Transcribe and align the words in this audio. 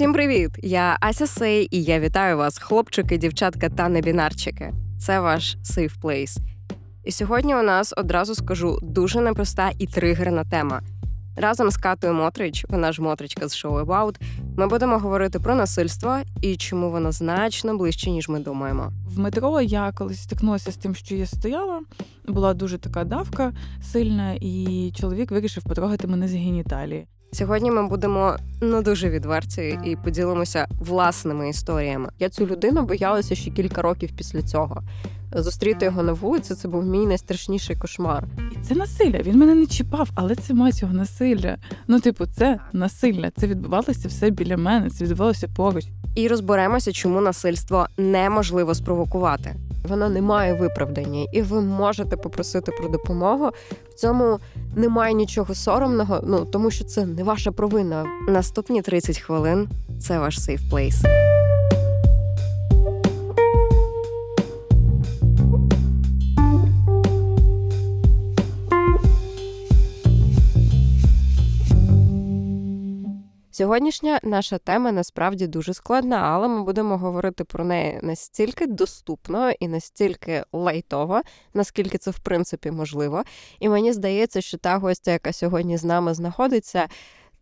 Усім 0.00 0.12
привіт! 0.12 0.50
Я 0.62 0.96
Ася 1.00 1.26
Сей, 1.26 1.68
і 1.70 1.82
я 1.82 2.00
вітаю 2.00 2.36
вас, 2.36 2.58
хлопчики, 2.58 3.18
дівчатка 3.18 3.68
та 3.68 3.88
небінарчики. 3.88 4.72
Це 4.98 5.20
ваш 5.20 5.56
Safe 5.64 6.00
Place. 6.00 6.38
І 7.04 7.12
сьогодні 7.12 7.54
у 7.54 7.62
нас 7.62 7.94
одразу 7.96 8.34
скажу 8.34 8.78
дуже 8.82 9.20
непроста 9.20 9.70
і 9.78 9.86
тригерна 9.86 10.44
тема. 10.44 10.82
Разом 11.36 11.70
з 11.70 11.76
Катою 11.76 12.14
Мотрич, 12.14 12.66
вона 12.68 12.92
ж 12.92 13.02
Мотричка 13.02 13.48
з 13.48 13.56
шоу 13.56 13.78
About, 13.78 14.14
ми 14.56 14.66
будемо 14.66 14.98
говорити 14.98 15.38
про 15.40 15.54
насильство 15.54 16.18
і 16.40 16.56
чому 16.56 16.90
воно 16.90 17.12
значно 17.12 17.76
ближче, 17.76 18.10
ніж 18.10 18.28
ми 18.28 18.40
думаємо. 18.40 18.92
В 19.06 19.18
метро 19.18 19.60
я 19.60 19.92
колись 19.92 20.22
стикнулася 20.22 20.72
з 20.72 20.76
тим, 20.76 20.94
що 20.94 21.14
я 21.14 21.26
стояла. 21.26 21.80
Була 22.28 22.54
дуже 22.54 22.78
така 22.78 23.04
давка 23.04 23.52
сильна, 23.92 24.36
і 24.40 24.92
чоловік 25.00 25.30
вирішив 25.30 25.64
потрогати 25.64 26.06
мене 26.06 26.28
з 26.28 26.34
геніталії. 26.34 27.06
Сьогодні 27.32 27.70
ми 27.70 27.86
будемо 27.86 28.36
не 28.60 28.82
дуже 28.82 29.10
відверті 29.10 29.78
і 29.84 29.96
поділимося 29.96 30.66
власними 30.80 31.48
історіями. 31.48 32.08
Я 32.18 32.28
цю 32.28 32.46
людину 32.46 32.82
боялася 32.82 33.34
ще 33.34 33.50
кілька 33.50 33.82
років 33.82 34.10
після 34.16 34.42
цього. 34.42 34.82
Зустріти 35.32 35.84
його 35.84 36.02
на 36.02 36.12
вулиці 36.12 36.54
це 36.54 36.68
був 36.68 36.84
мій 36.84 37.06
найстрашніший 37.06 37.76
кошмар. 37.76 38.24
І 38.52 38.56
це 38.62 38.74
насилля. 38.74 39.18
Він 39.22 39.38
мене 39.38 39.54
не 39.54 39.66
чіпав, 39.66 40.08
але 40.14 40.34
це 40.34 40.54
мать 40.54 40.82
його 40.82 40.94
насилля. 40.94 41.56
Ну, 41.88 42.00
типу, 42.00 42.26
це 42.26 42.58
насилля. 42.72 43.30
Це 43.36 43.46
відбувалося 43.46 44.08
все 44.08 44.30
біля 44.30 44.56
мене, 44.56 44.90
це 44.90 45.04
відбувалося 45.04 45.48
поруч. 45.56 45.84
І 46.14 46.28
розберемося, 46.28 46.92
чому 46.92 47.20
насильство 47.20 47.86
неможливо 47.98 48.74
спровокувати. 48.74 49.54
Воно 49.88 50.08
не 50.08 50.22
має 50.22 50.54
виправдання, 50.54 51.26
і 51.32 51.42
ви 51.42 51.60
можете 51.60 52.16
попросити 52.16 52.72
про 52.72 52.88
допомогу. 52.88 53.50
В 53.90 53.94
цьому 53.94 54.38
немає 54.76 55.14
нічого 55.14 55.54
соромного, 55.54 56.20
ну 56.26 56.44
тому 56.44 56.70
що 56.70 56.84
це 56.84 57.06
не 57.06 57.24
ваша 57.24 57.52
провина. 57.52 58.06
Наступні 58.28 58.82
30 58.82 59.18
хвилин 59.18 59.68
це 60.00 60.18
ваш 60.18 60.38
safe 60.38 60.70
place. 60.70 61.06
Сьогоднішня 73.60 74.20
наша 74.22 74.58
тема 74.58 74.92
насправді 74.92 75.46
дуже 75.46 75.74
складна, 75.74 76.16
але 76.16 76.48
ми 76.48 76.62
будемо 76.62 76.96
говорити 76.96 77.44
про 77.44 77.64
неї 77.64 77.98
настільки 78.02 78.66
доступно 78.66 79.50
і 79.50 79.68
настільки 79.68 80.44
лайтово, 80.52 81.22
наскільки 81.54 81.98
це 81.98 82.10
в 82.10 82.18
принципі 82.18 82.70
можливо. 82.70 83.22
І 83.58 83.68
мені 83.68 83.92
здається, 83.92 84.40
що 84.40 84.58
та 84.58 84.76
гостя, 84.76 85.10
яка 85.10 85.32
сьогодні 85.32 85.76
з 85.76 85.84
нами 85.84 86.14
знаходиться, 86.14 86.88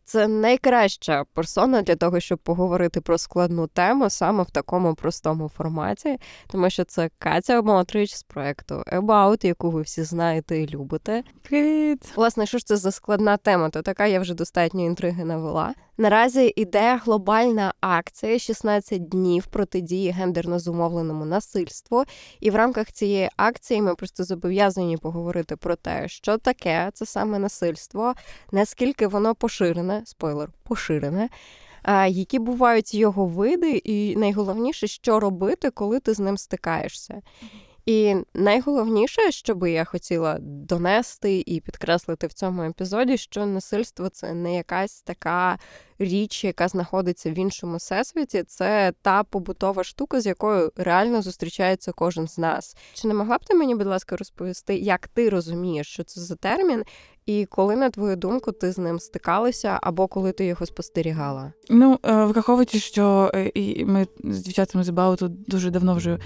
це 0.08 0.28
найкраща 0.28 1.24
персона 1.34 1.82
для 1.82 1.96
того, 1.96 2.20
щоб 2.20 2.38
поговорити 2.38 3.00
про 3.00 3.18
складну 3.18 3.66
тему 3.66 4.10
саме 4.10 4.42
в 4.42 4.50
такому 4.50 4.94
простому 4.94 5.48
форматі, 5.48 6.16
тому 6.50 6.70
що 6.70 6.84
це 6.84 7.10
Катя 7.18 7.62
Мотрич 7.62 8.14
з 8.14 8.22
проекту 8.22 8.82
About, 8.92 9.46
яку 9.46 9.70
ви 9.70 9.82
всі 9.82 10.02
знаєте 10.02 10.58
і 10.58 10.68
любите. 10.68 11.22
Привіт! 11.42 12.12
Власне, 12.16 12.46
що 12.46 12.58
ж 12.58 12.66
це 12.66 12.76
за 12.76 12.90
складна 12.90 13.36
тема? 13.36 13.70
То 13.70 13.82
така 13.82 14.06
я 14.06 14.20
вже 14.20 14.34
достатньо 14.34 14.84
інтриги 14.84 15.24
навела. 15.24 15.74
Наразі 16.00 16.52
іде 16.56 17.00
глобальна 17.04 17.72
акція 17.80 18.34
«16 18.34 18.98
днів 18.98 19.46
протидії 19.46 20.10
гендерно 20.10 20.58
зумовленому 20.58 21.24
насильству. 21.24 22.04
І 22.40 22.50
в 22.50 22.56
рамках 22.56 22.92
цієї 22.92 23.28
акції 23.36 23.82
ми 23.82 23.94
просто 23.94 24.24
зобов'язані 24.24 24.96
поговорити 24.96 25.56
про 25.56 25.76
те, 25.76 26.08
що 26.08 26.38
таке 26.38 26.90
це 26.94 27.06
саме 27.06 27.38
насильство, 27.38 28.14
наскільки 28.52 29.06
воно 29.06 29.34
поширене, 29.34 29.97
спойлер, 30.04 30.48
поширене. 30.62 31.28
Які 32.08 32.38
бувають 32.38 32.94
його 32.94 33.26
види, 33.26 33.70
і 33.84 34.16
найголовніше, 34.16 34.86
що 34.86 35.20
робити, 35.20 35.70
коли 35.70 36.00
ти 36.00 36.14
з 36.14 36.18
ним 36.18 36.38
стикаєшся. 36.38 37.22
І 37.88 38.16
найголовніше, 38.34 39.32
що 39.32 39.54
би 39.54 39.70
я 39.70 39.84
хотіла 39.84 40.38
донести 40.40 41.42
і 41.46 41.60
підкреслити 41.60 42.26
в 42.26 42.32
цьому 42.32 42.62
епізоді, 42.62 43.16
що 43.16 43.46
насильство 43.46 44.08
це 44.08 44.34
не 44.34 44.54
якась 44.54 45.02
така 45.02 45.58
річ, 45.98 46.44
яка 46.44 46.68
знаходиться 46.68 47.30
в 47.30 47.38
іншому 47.38 47.76
всесвіті, 47.76 48.42
це 48.42 48.92
та 49.02 49.24
побутова 49.24 49.84
штука, 49.84 50.20
з 50.20 50.26
якою 50.26 50.72
реально 50.76 51.22
зустрічається 51.22 51.92
кожен 51.92 52.28
з 52.28 52.38
нас. 52.38 52.76
Чи 52.92 53.08
не 53.08 53.14
могла 53.14 53.38
б 53.38 53.44
ти 53.44 53.54
мені, 53.54 53.74
будь 53.74 53.86
ласка, 53.86 54.16
розповісти, 54.16 54.76
як 54.78 55.08
ти 55.08 55.28
розумієш, 55.28 55.92
що 55.92 56.04
це 56.04 56.20
за 56.20 56.36
термін, 56.36 56.84
і 57.28 57.46
коли, 57.46 57.76
на 57.76 57.90
твою 57.90 58.16
думку, 58.16 58.52
ти 58.52 58.72
з 58.72 58.78
ним 58.78 58.98
стикалася, 58.98 59.78
або 59.82 60.06
коли 60.06 60.32
ти 60.32 60.44
його 60.44 60.66
спостерігала? 60.66 61.52
Ну, 61.70 61.98
е, 62.02 62.24
враховуючи, 62.24 62.78
що 62.78 63.30
е, 63.34 63.84
ми 63.84 64.06
з 64.24 64.38
дівчатами 64.40 64.84
з 64.84 64.90
Бауту 64.90 65.28
дуже 65.28 65.70
давно 65.70 65.94
вже 65.94 66.18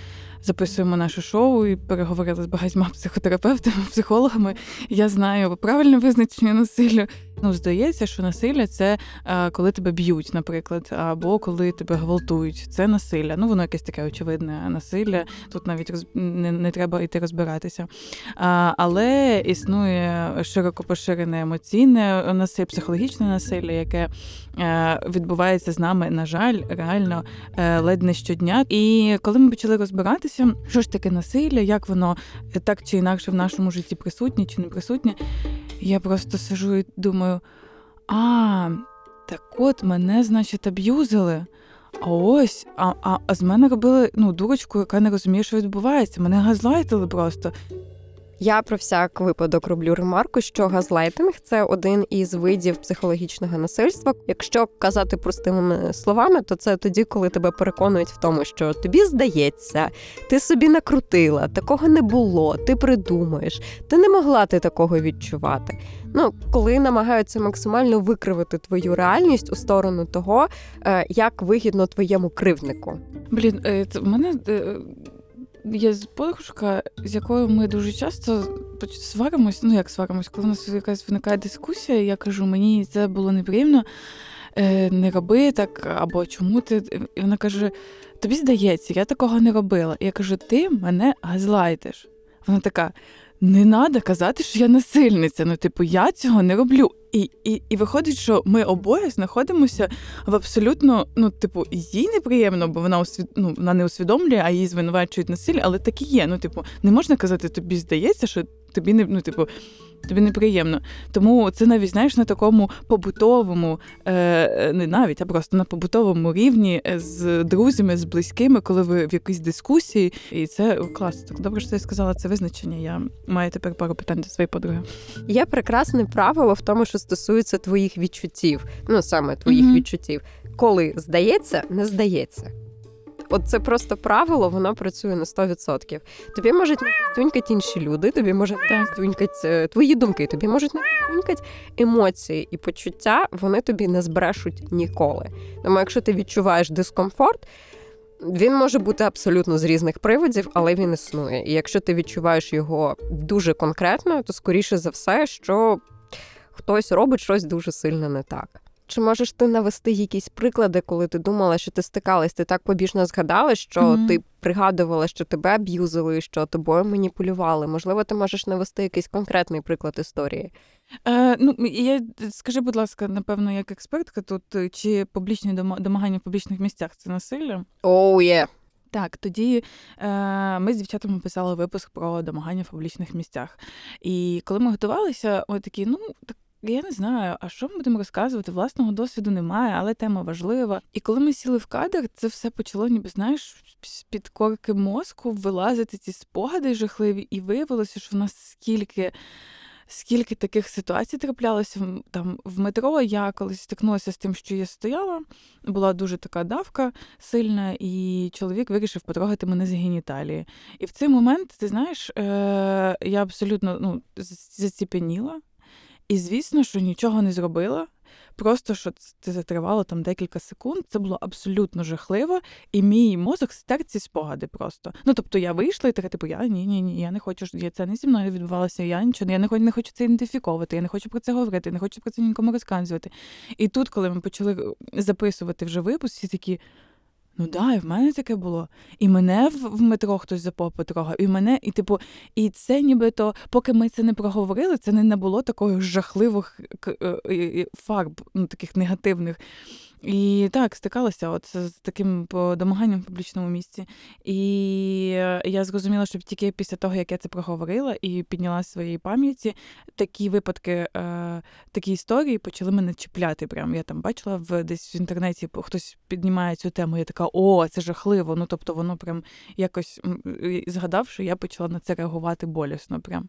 записуємо 0.43 0.97
наше 0.97 1.23
шоу 1.23 1.67
і 1.67 1.77
переговорили 1.77 2.43
з 2.43 2.47
багатьма 2.47 2.89
психотерапевтами, 2.93 3.77
психологами. 3.91 4.55
Я 4.89 5.09
знаю 5.09 5.57
правильне 5.57 5.99
визначення 5.99 6.55
насилля. 6.55 7.07
Ну, 7.45 7.53
здається, 7.53 8.07
що 8.07 8.23
насилля 8.23 8.67
це 8.67 8.99
е, 9.27 9.51
коли 9.51 9.73
тебе 9.73 9.91
б'ють, 9.91 10.35
наприклад, 10.35 10.89
або 10.97 11.39
коли 11.39 11.73
тебе 11.73 11.95
гвалтують. 11.95 12.67
Це 12.71 12.87
насилля. 12.89 13.35
Ну, 13.39 13.49
воно 13.49 13.63
якесь 13.63 13.83
таке 13.83 14.05
очевидне 14.05 14.71
насилля. 14.71 15.25
Тут 15.53 15.67
навіть 15.67 15.91
роз... 15.91 16.07
не, 16.15 16.53
не 16.53 16.71
треба 16.71 17.03
йти 17.03 17.19
розбиратися. 17.19 17.87
Але 18.77 19.43
існує 19.47 20.35
широко 20.45 20.83
поширене 20.93 21.41
емоційне 21.41 22.35
насилля, 22.35 22.67
психологічне 22.67 23.27
насилля, 23.27 23.73
яке 23.73 24.09
е, 24.59 25.01
відбувається 25.09 25.73
з 25.73 25.79
нами, 25.79 26.11
на 26.11 26.27
жаль, 26.27 26.59
реально 26.69 27.25
е, 27.57 27.81
ледь 27.81 28.03
не 28.03 28.15
щодня. 28.15 28.65
І 28.69 29.17
коли 29.23 29.39
ми 29.39 29.51
почали 29.51 29.77
розбиратися, 29.77 30.55
що 30.69 30.81
ж 30.81 30.93
таке 30.93 31.11
насилля, 31.11 31.61
як 31.61 31.89
воно 31.89 32.17
так 32.65 32.83
чи 32.83 32.97
інакше 32.97 33.31
в 33.31 33.35
нашому 33.35 33.71
житті 33.71 33.95
присутнє 33.95 34.45
чи 34.45 34.61
не 34.61 34.69
присутнє, 34.69 35.15
я 35.81 36.01
просто 36.01 36.39
сижу 36.39 36.77
і 36.77 36.87
думаю: 36.97 37.41
а, 38.09 38.71
так 39.29 39.43
от 39.59 39.83
мене, 39.83 40.25
значить, 40.25 40.67
аб'юзили. 40.67 41.47
А 42.01 42.11
ось, 42.11 42.67
а 42.77 42.93
а, 43.03 43.19
а 43.27 43.35
з 43.35 43.43
мене 43.43 43.69
робили 43.69 44.11
ну, 44.15 44.33
дурочку, 44.33 44.79
яка 44.79 45.01
не 45.01 45.11
розуміє, 45.11 45.43
що 45.43 45.57
відбувається. 45.57 46.21
Мене 46.21 46.37
газлайтили 46.37 47.07
просто. 47.07 47.53
Я 48.43 48.63
про 48.63 48.77
всяк 48.77 49.21
випадок 49.21 49.67
роблю 49.67 49.95
ремарку, 49.95 50.41
що 50.41 50.69
газлайтинг 50.69 51.33
це 51.45 51.63
один 51.63 52.07
із 52.11 52.35
видів 52.35 52.77
психологічного 52.77 53.59
насильства. 53.59 54.15
Якщо 54.27 54.67
казати 54.79 55.17
простими 55.17 55.93
словами, 55.93 56.43
то 56.43 56.55
це 56.55 56.77
тоді, 56.77 57.05
коли 57.05 57.29
тебе 57.29 57.51
переконують 57.51 58.09
в 58.09 58.21
тому, 58.21 58.45
що 58.45 58.73
тобі 58.73 59.05
здається, 59.05 59.91
ти 60.31 60.41
собі 60.41 60.69
накрутила, 60.69 61.49
такого 61.49 61.89
не 61.89 62.03
було, 62.03 62.57
ти 62.57 62.77
придумаєш, 62.77 63.63
ти 63.89 63.99
не 63.99 64.09
могла 64.09 64.47
ти 64.47 64.59
такого 64.59 64.99
відчувати. 65.01 65.79
Ну, 66.15 66.35
коли 66.53 66.81
намагаються 66.81 67.41
максимально 67.41 68.01
викривити 68.01 68.59
твою 68.59 68.95
реальність 68.95 69.53
у 69.53 69.57
сторону 69.57 70.05
того, 70.05 70.47
е, 70.87 71.07
як 71.09 71.43
вигідно 71.43 71.87
твоєму 71.87 72.31
кривнику. 72.31 72.99
Блін, 73.31 73.61
е, 73.65 73.87
в 73.95 74.09
мене 74.09 74.35
е, 74.49 74.77
є 75.65 75.95
подружка, 76.15 76.83
з 77.05 77.15
якою 77.15 77.49
ми 77.49 77.69
дуже 77.69 77.93
часто 77.93 78.59
сваримось. 78.91 79.63
Ну 79.63 79.75
як 79.75 79.91
сваримось, 79.91 80.29
коли 80.29 80.45
в 80.45 80.49
нас 80.49 80.69
якась 80.69 81.09
виникає 81.09 81.37
дискусія, 81.37 82.03
я 82.03 82.17
кажу, 82.17 82.47
мені 82.47 82.85
це 82.85 83.09
було 83.09 83.33
неприємно. 83.33 83.85
Е, 84.57 84.91
не 84.91 85.11
роби 85.11 85.53
так, 85.53 85.87
або 85.97 86.27
чому 86.27 86.61
ти. 86.61 86.83
І 87.15 87.21
вона 87.21 87.37
каже: 87.37 87.71
Тобі 88.21 88.35
здається, 88.35 88.95
я 88.97 89.05
такого 89.05 89.41
не 89.41 89.53
робила. 89.53 89.97
І 90.01 90.05
я 90.05 90.13
кажу, 90.13 90.37
ти 90.37 90.71
мене 90.71 91.15
газлайтиш. 91.23 92.09
Вона 92.47 92.61
така: 92.61 92.93
не 93.43 93.65
треба 93.65 94.01
казати, 94.01 94.43
що 94.43 94.59
я 94.59 94.69
насильниця. 94.69 95.45
Ну, 95.45 95.57
типу, 95.57 95.83
я 95.83 96.13
цього 96.13 96.43
не 96.43 96.57
роблю. 96.57 96.91
І 97.13 97.31
і, 97.45 97.63
і 97.69 97.77
виходить, 97.77 98.19
що 98.19 98.43
ми 98.47 98.65
обоє 98.65 99.11
знаходимося 99.11 99.89
в 100.27 100.35
абсолютно, 100.35 101.07
ну, 101.17 101.31
типу, 101.31 101.65
їй 101.71 102.09
неприємно, 102.09 102.69
бо 102.69 102.81
вона 102.81 102.99
усвід... 103.01 103.27
ну, 103.37 103.55
вона 103.57 103.75
не 103.75 103.85
усвідомлює, 103.85 104.43
а 104.45 104.51
її 104.51 104.67
звинувачують 104.67 105.29
насилля, 105.29 105.61
але 105.63 105.79
так 105.79 106.03
і 106.03 106.05
є. 106.05 106.27
Ну, 106.27 106.39
типу, 106.39 106.65
не 106.83 106.91
можна 106.91 107.17
казати, 107.17 107.49
тобі 107.49 107.77
здається, 107.77 108.27
що 108.27 108.43
тобі 108.73 108.93
не 108.93 109.05
ну, 109.05 109.21
типу, 109.21 109.47
тобі 110.09 110.21
неприємно. 110.21 110.81
Тому 111.13 111.51
це 111.51 111.67
навіть 111.67 111.91
знаєш 111.91 112.17
на 112.17 112.25
такому 112.25 112.71
побутовому, 112.87 113.81
е, 114.05 114.73
не 114.73 114.87
навіть, 114.87 115.23
а 115.23 115.27
просто 115.27 115.57
на 115.57 115.65
побутовому 115.65 116.33
рівні 116.33 116.83
е, 116.87 116.99
з 116.99 117.45
друзями, 117.45 117.97
з 117.97 118.05
близькими, 118.05 118.61
коли 118.61 118.83
ви 118.83 119.07
в 119.07 119.13
якійсь 119.13 119.41
дискусії, 119.41 120.13
і 120.31 120.47
це 120.47 120.77
клас. 120.95 121.17
Так 121.23 121.41
добре, 121.41 121.61
що 121.61 121.71
ти 121.71 121.79
сказала 121.79 122.15
це 122.15 122.29
визначення. 122.29 122.77
Я 122.77 123.03
маю 123.27 123.51
тепер 123.51 123.75
пару 123.75 123.95
питань 123.95 124.21
до 124.21 124.29
своєї 124.29 124.49
подруги. 124.49 124.83
Є 125.29 125.47
прекрасне 125.47 126.05
правило 126.05 126.55
в 126.55 126.61
тому, 126.61 126.85
що 126.85 126.99
стосується 126.99 127.59
твоїх 127.59 127.99
відчуттів, 127.99 128.65
ну 128.89 129.03
саме 129.03 129.37
твоїх 129.37 129.65
mm-hmm. 129.65 129.75
відчуттів. 129.75 130.21
Коли 130.57 130.95
здається, 130.97 131.63
не 131.71 131.87
здається. 131.87 132.51
От 133.29 133.49
це 133.49 133.61
просто 133.61 133.97
правило, 133.97 134.49
воно 134.49 134.75
працює 134.75 135.17
на 135.17 135.25
100%. 135.25 136.01
Тобі 136.37 136.53
можуть 136.53 136.79
тюнькати 137.15 137.53
інші 137.53 137.81
люди, 137.81 138.11
тобі 138.11 138.33
можуть 138.33 138.59
тюнькати 138.97 139.69
твої 139.69 139.95
думки, 139.95 140.27
тобі 140.27 140.49
можуть 140.49 140.73
тюнькати 141.11 141.43
емоції 141.79 142.49
і 142.51 142.57
почуття, 142.57 143.27
вони 143.33 143.61
тобі 143.61 143.89
не 143.89 144.03
збрешуть 144.03 144.73
ніколи. 144.73 145.29
Тому, 145.65 145.79
якщо 145.79 146.01
ти 146.01 146.13
відчуваєш 146.13 146.71
дискомфорт. 146.71 147.47
Він 148.27 148.55
може 148.55 148.79
бути 148.79 149.05
абсолютно 149.05 149.59
з 149.59 149.65
різних 149.65 149.99
приводів, 149.99 150.49
але 150.55 150.75
він 150.75 150.93
існує. 150.93 151.45
І 151.47 151.53
якщо 151.53 151.81
ти 151.81 151.95
відчуваєш 151.95 152.53
його 152.53 152.97
дуже 153.11 153.55
конкретно, 153.55 154.23
то 154.23 154.33
скоріше 154.33 154.79
за 154.79 154.91
все, 154.91 155.27
що 155.27 155.79
хтось 156.53 156.93
робить 156.93 157.21
щось 157.21 157.45
дуже 157.45 157.73
сильно 157.73 158.09
не 158.09 158.23
так. 158.23 158.63
Чи 158.87 159.01
можеш 159.01 159.33
ти 159.33 159.49
навести 159.49 159.93
якісь 159.93 160.29
приклади, 160.29 160.81
коли 160.81 161.07
ти 161.07 161.19
думала, 161.19 161.59
що 161.59 161.71
ти 161.71 161.83
стикалась? 161.83 162.35
Ти 162.35 162.45
так 162.45 162.63
побіжно 162.63 163.07
згадала, 163.07 163.55
що 163.55 163.81
mm-hmm. 163.81 164.09
ти 164.09 164.19
пригадувала, 164.41 165.09
що 165.09 165.25
тебе 165.25 165.55
аб'юзили, 165.55 166.21
що 166.21 166.47
тобою 166.47 166.85
маніпулювали? 166.85 167.67
Можливо, 167.67 168.05
ти 168.05 168.15
можеш 168.15 168.47
навести 168.47 168.83
якийсь 168.83 169.09
конкретний 169.09 169.61
приклад 169.61 169.95
історії? 169.99 170.53
Е, 171.09 171.37
Ну 171.39 171.55
я 171.67 172.01
скажи, 172.31 172.61
будь 172.61 172.77
ласка, 172.77 173.09
напевно, 173.09 173.53
як 173.53 173.71
експертка, 173.71 174.23
тут 174.23 174.43
чи 174.73 175.05
публічні 175.05 175.53
домагання 175.79 176.19
в 176.19 176.21
публічних 176.21 176.61
місцях 176.61 176.97
це 176.97 177.11
насилля? 177.11 177.65
Оу, 177.83 178.17
oh, 178.17 178.23
є. 178.23 178.43
Yeah. 178.43 178.47
Так, 178.93 179.17
тоді 179.17 179.65
е, 179.99 180.59
ми 180.59 180.75
з 180.75 180.77
дівчатами 180.77 181.19
писали 181.19 181.55
випуск 181.55 181.91
про 181.91 182.23
домагання 182.23 182.63
в 182.63 182.71
публічних 182.71 183.15
місцях. 183.15 183.59
І 184.01 184.43
коли 184.45 184.61
ми 184.61 184.71
готувалися, 184.71 185.45
ми 185.49 185.61
такі, 185.61 185.87
ну 185.87 185.99
так 186.27 186.37
я 186.63 186.83
не 186.83 186.91
знаю, 186.91 187.37
а 187.41 187.49
що 187.49 187.69
ми 187.69 187.77
будемо 187.77 187.99
розказувати? 187.99 188.53
Власного 188.53 188.93
досвіду 188.93 189.31
немає, 189.31 189.75
але 189.79 189.95
тема 189.95 190.23
важлива. 190.23 190.81
І 190.93 191.01
коли 191.01 191.21
ми 191.21 191.33
сіли 191.33 191.59
в 191.59 191.67
кадр, 191.67 192.09
це 192.15 192.27
все 192.27 192.51
почало, 192.51 192.89
ніби 192.89 193.09
знаєш, 193.09 193.65
з 193.83 194.03
під 194.03 194.29
корки 194.29 194.75
мозку 194.75 195.33
вилазити 195.33 195.99
ці 195.99 196.13
спогади 196.13 196.75
жахливі, 196.75 197.27
і 197.31 197.41
виявилося, 197.41 198.01
що 198.01 198.17
в 198.17 198.19
нас 198.19 198.37
скільки. 198.37 199.13
Скільки 199.87 200.35
таких 200.35 200.69
ситуацій 200.69 201.19
траплялося 201.19 201.81
там 202.11 202.39
в 202.45 202.59
метро, 202.59 203.01
я 203.01 203.33
колись 203.33 203.61
стикнулася 203.61 204.13
з 204.13 204.17
тим, 204.17 204.35
що 204.35 204.55
я 204.55 204.67
стояла, 204.67 205.21
була 205.65 205.93
дуже 205.93 206.17
така 206.17 206.45
давка 206.45 206.93
сильна, 207.19 207.77
і 207.81 208.31
чоловік 208.33 208.71
вирішив 208.71 209.03
потрогати 209.03 209.47
мене 209.47 209.67
з 209.67 209.73
геніталії. 209.73 210.47
І 210.79 210.87
в 210.87 210.91
цей 210.91 211.09
момент, 211.09 211.55
ти 211.59 211.69
знаєш, 211.69 212.11
е- 212.11 212.97
я 213.01 213.23
абсолютно 213.23 213.79
ну, 213.81 214.03
заціпеніла. 214.57 215.41
І 216.13 216.19
звісно, 216.19 216.65
що 216.65 216.81
нічого 216.81 217.23
не 217.23 217.33
зробила. 217.33 217.87
Просто 218.37 218.75
що 218.75 218.93
це 219.21 219.33
затривало 219.33 219.85
там 219.85 220.03
декілька 220.03 220.39
секунд. 220.39 220.83
Це 220.89 220.99
було 220.99 221.19
абсолютно 221.21 221.85
жахливо, 221.85 222.41
і 222.73 222.83
мій 222.83 223.17
мозок 223.17 223.53
стер 223.53 223.85
ці 223.85 223.99
спогади 223.99 224.47
просто. 224.47 224.93
Ну 225.05 225.15
тобто 225.15 225.39
я 225.39 225.53
вийшла 225.53 225.91
і 225.91 225.93
така, 225.93 226.09
типу, 226.09 226.27
я 226.27 226.47
ні, 226.47 226.67
ні, 226.67 226.83
ні, 226.83 227.01
я 227.01 227.11
не 227.11 227.19
хочу 227.19 227.47
я 227.53 227.71
це 227.71 227.87
не 227.87 227.97
зі 227.97 228.07
мною 228.07 228.31
відбувалося. 228.31 228.83
Я 228.83 229.05
нічого 229.05 229.31
я 229.31 229.39
не 229.39 229.49
хочу, 229.49 229.65
не 229.65 229.73
хочу 229.73 229.91
це 229.95 230.05
ідентифіковувати, 230.05 230.77
я 230.77 230.83
не 230.83 230.89
хочу 230.89 231.09
про 231.09 231.21
це 231.21 231.33
говорити, 231.33 231.71
я 231.71 231.73
не 231.73 231.79
хочу 231.79 232.01
про 232.01 232.11
це 232.11 232.23
нікому 232.23 232.53
розказувати. 232.53 233.11
І 233.59 233.69
тут, 233.69 233.89
коли 233.89 234.11
ми 234.11 234.21
почали 234.21 234.75
записувати 234.93 235.65
вже 235.65 235.81
випуск, 235.81 236.17
всі 236.17 236.29
такі. 236.29 236.61
Ну 237.39 237.47
да, 237.47 237.75
і 237.75 237.79
в 237.79 237.87
мене 237.87 238.13
таке 238.13 238.37
було. 238.37 238.69
І 238.99 239.09
мене 239.09 239.49
в, 239.49 239.83
метро 239.83 240.19
хтось 240.19 240.41
за 240.41 240.51
попу 240.51 240.85
трогав, 240.85 241.15
і 241.19 241.29
мене, 241.29 241.59
і 241.63 241.71
типу, 241.71 241.99
і 242.35 242.51
це 242.51 242.83
нібито, 242.83 243.35
поки 243.51 243.73
ми 243.73 243.89
це 243.89 244.03
не 244.03 244.15
проговорили, 244.15 244.77
це 244.77 244.93
не 244.93 245.17
було 245.17 245.43
таких 245.43 245.81
жахливих 245.81 246.61
е, 247.31 247.67
фарб, 247.75 248.21
ну 248.35 248.47
таких 248.47 248.77
негативних. 248.77 249.41
І 250.03 250.49
так, 250.53 250.77
стикалася 250.77 251.29
от 251.29 251.57
з 251.57 251.71
таким 251.71 252.27
домаганням 252.33 253.01
в 253.01 253.05
публічному 253.05 253.49
місці. 253.49 253.87
І 254.25 255.07
я 255.45 255.65
зрозуміла, 255.65 256.07
що 256.07 256.19
тільки 256.19 256.53
після 256.53 256.77
того, 256.77 256.95
як 256.95 257.13
я 257.13 257.19
це 257.19 257.29
проговорила 257.29 257.97
і 258.03 258.23
підняла 258.23 258.63
своєї 258.63 258.99
пам'яті, 258.99 259.57
такі 259.97 260.29
випадки, 260.29 260.89
е, 260.97 261.43
такі 261.73 261.93
історії 261.93 262.39
почали 262.39 262.71
мене 262.71 262.95
чіпляти. 262.95 263.47
Прям 263.47 263.75
я 263.75 263.83
там 263.83 264.01
бачила 264.01 264.37
в 264.37 264.65
десь 264.65 264.95
в 264.95 264.97
інтернеті, 264.97 265.49
хтось 265.63 265.99
піднімає 266.09 266.57
цю 266.57 266.71
тему. 266.71 266.99
Я 266.99 267.05
така, 267.05 267.27
о, 267.33 267.69
це 267.69 267.81
жахливо. 267.81 268.37
Ну 268.37 268.47
тобто, 268.47 268.75
воно 268.75 268.97
прям 268.97 269.23
якось 269.57 270.01
згадавши, 270.67 271.25
я 271.25 271.37
почала 271.37 271.69
на 271.69 271.81
це 271.81 271.95
реагувати 271.95 272.47
болісно. 272.47 273.01
Прям 273.01 273.29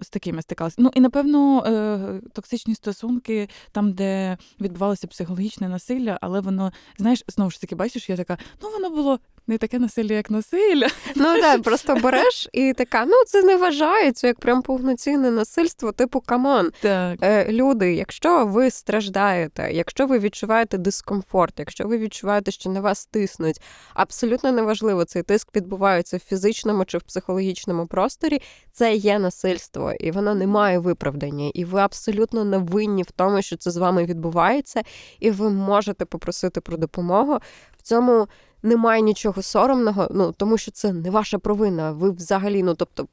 з 0.00 0.10
такими 0.10 0.42
стикалася. 0.42 0.76
Ну 0.78 0.90
і 0.94 1.00
напевно 1.00 1.64
е, 1.66 2.20
токсичні 2.32 2.74
стосунки, 2.74 3.48
там, 3.72 3.92
де 3.92 4.36
відбувалося 4.60 5.06
психологічне 5.06 5.68
насилля, 5.80 6.18
але 6.20 6.40
воно, 6.40 6.72
знаєш, 6.98 7.24
знову 7.28 7.50
ж 7.50 7.60
таки, 7.60 7.74
бачиш, 7.74 8.08
я 8.08 8.16
така, 8.16 8.38
ну 8.62 8.70
воно 8.70 8.90
було 8.90 9.18
не 9.50 9.58
таке 9.58 9.78
насилля, 9.78 10.14
як 10.14 10.30
насилля. 10.30 10.88
Ну 11.16 11.40
так, 11.40 11.62
просто 11.68 11.94
береш 11.94 12.48
і 12.52 12.72
така, 12.72 13.04
ну 13.04 13.14
це 13.26 13.42
не 13.42 13.56
вважається 13.56 14.26
як 14.26 14.38
прям 14.38 14.62
повноцінне 14.62 15.30
насильство, 15.30 15.92
типу 15.92 16.20
come 16.20 16.49
on. 16.49 16.70
Так. 16.80 17.18
Е, 17.22 17.52
Люди, 17.52 17.94
якщо 17.94 18.46
ви 18.46 18.70
страждаєте, 18.70 19.72
якщо 19.72 20.06
ви 20.06 20.18
відчуваєте 20.18 20.78
дискомфорт, 20.78 21.54
якщо 21.58 21.84
ви 21.84 21.98
відчуваєте, 21.98 22.50
що 22.50 22.70
на 22.70 22.80
вас 22.80 23.06
тиснуть, 23.06 23.60
абсолютно 23.94 24.52
неважливо, 24.52 25.04
цей 25.04 25.22
тиск 25.22 25.56
відбувається 25.56 26.16
в 26.16 26.20
фізичному 26.20 26.84
чи 26.84 26.98
в 26.98 27.02
психологічному 27.02 27.86
просторі, 27.86 28.42
це 28.72 28.94
є 28.94 29.18
насильство, 29.18 29.92
і 29.92 30.10
воно 30.10 30.34
не 30.34 30.46
має 30.46 30.78
виправдання. 30.78 31.50
І 31.54 31.64
ви 31.64 31.80
абсолютно 31.80 32.44
не 32.44 32.58
винні 32.58 33.02
в 33.02 33.10
тому, 33.10 33.42
що 33.42 33.56
це 33.56 33.70
з 33.70 33.76
вами 33.76 34.04
відбувається, 34.04 34.82
і 35.20 35.30
ви 35.30 35.50
можете 35.50 36.04
попросити 36.04 36.60
про 36.60 36.76
допомогу. 36.76 37.38
В 37.78 37.82
цьому 37.82 38.28
немає 38.62 39.02
нічого 39.02 39.42
соромного, 39.42 40.08
ну 40.10 40.32
тому 40.32 40.58
що 40.58 40.70
це 40.70 40.92
не 40.92 41.10
ваша 41.10 41.38
провина. 41.38 41.92
Ви 41.92 42.10
взагалі, 42.10 42.62
ну 42.62 42.74
тобто. 42.74 43.06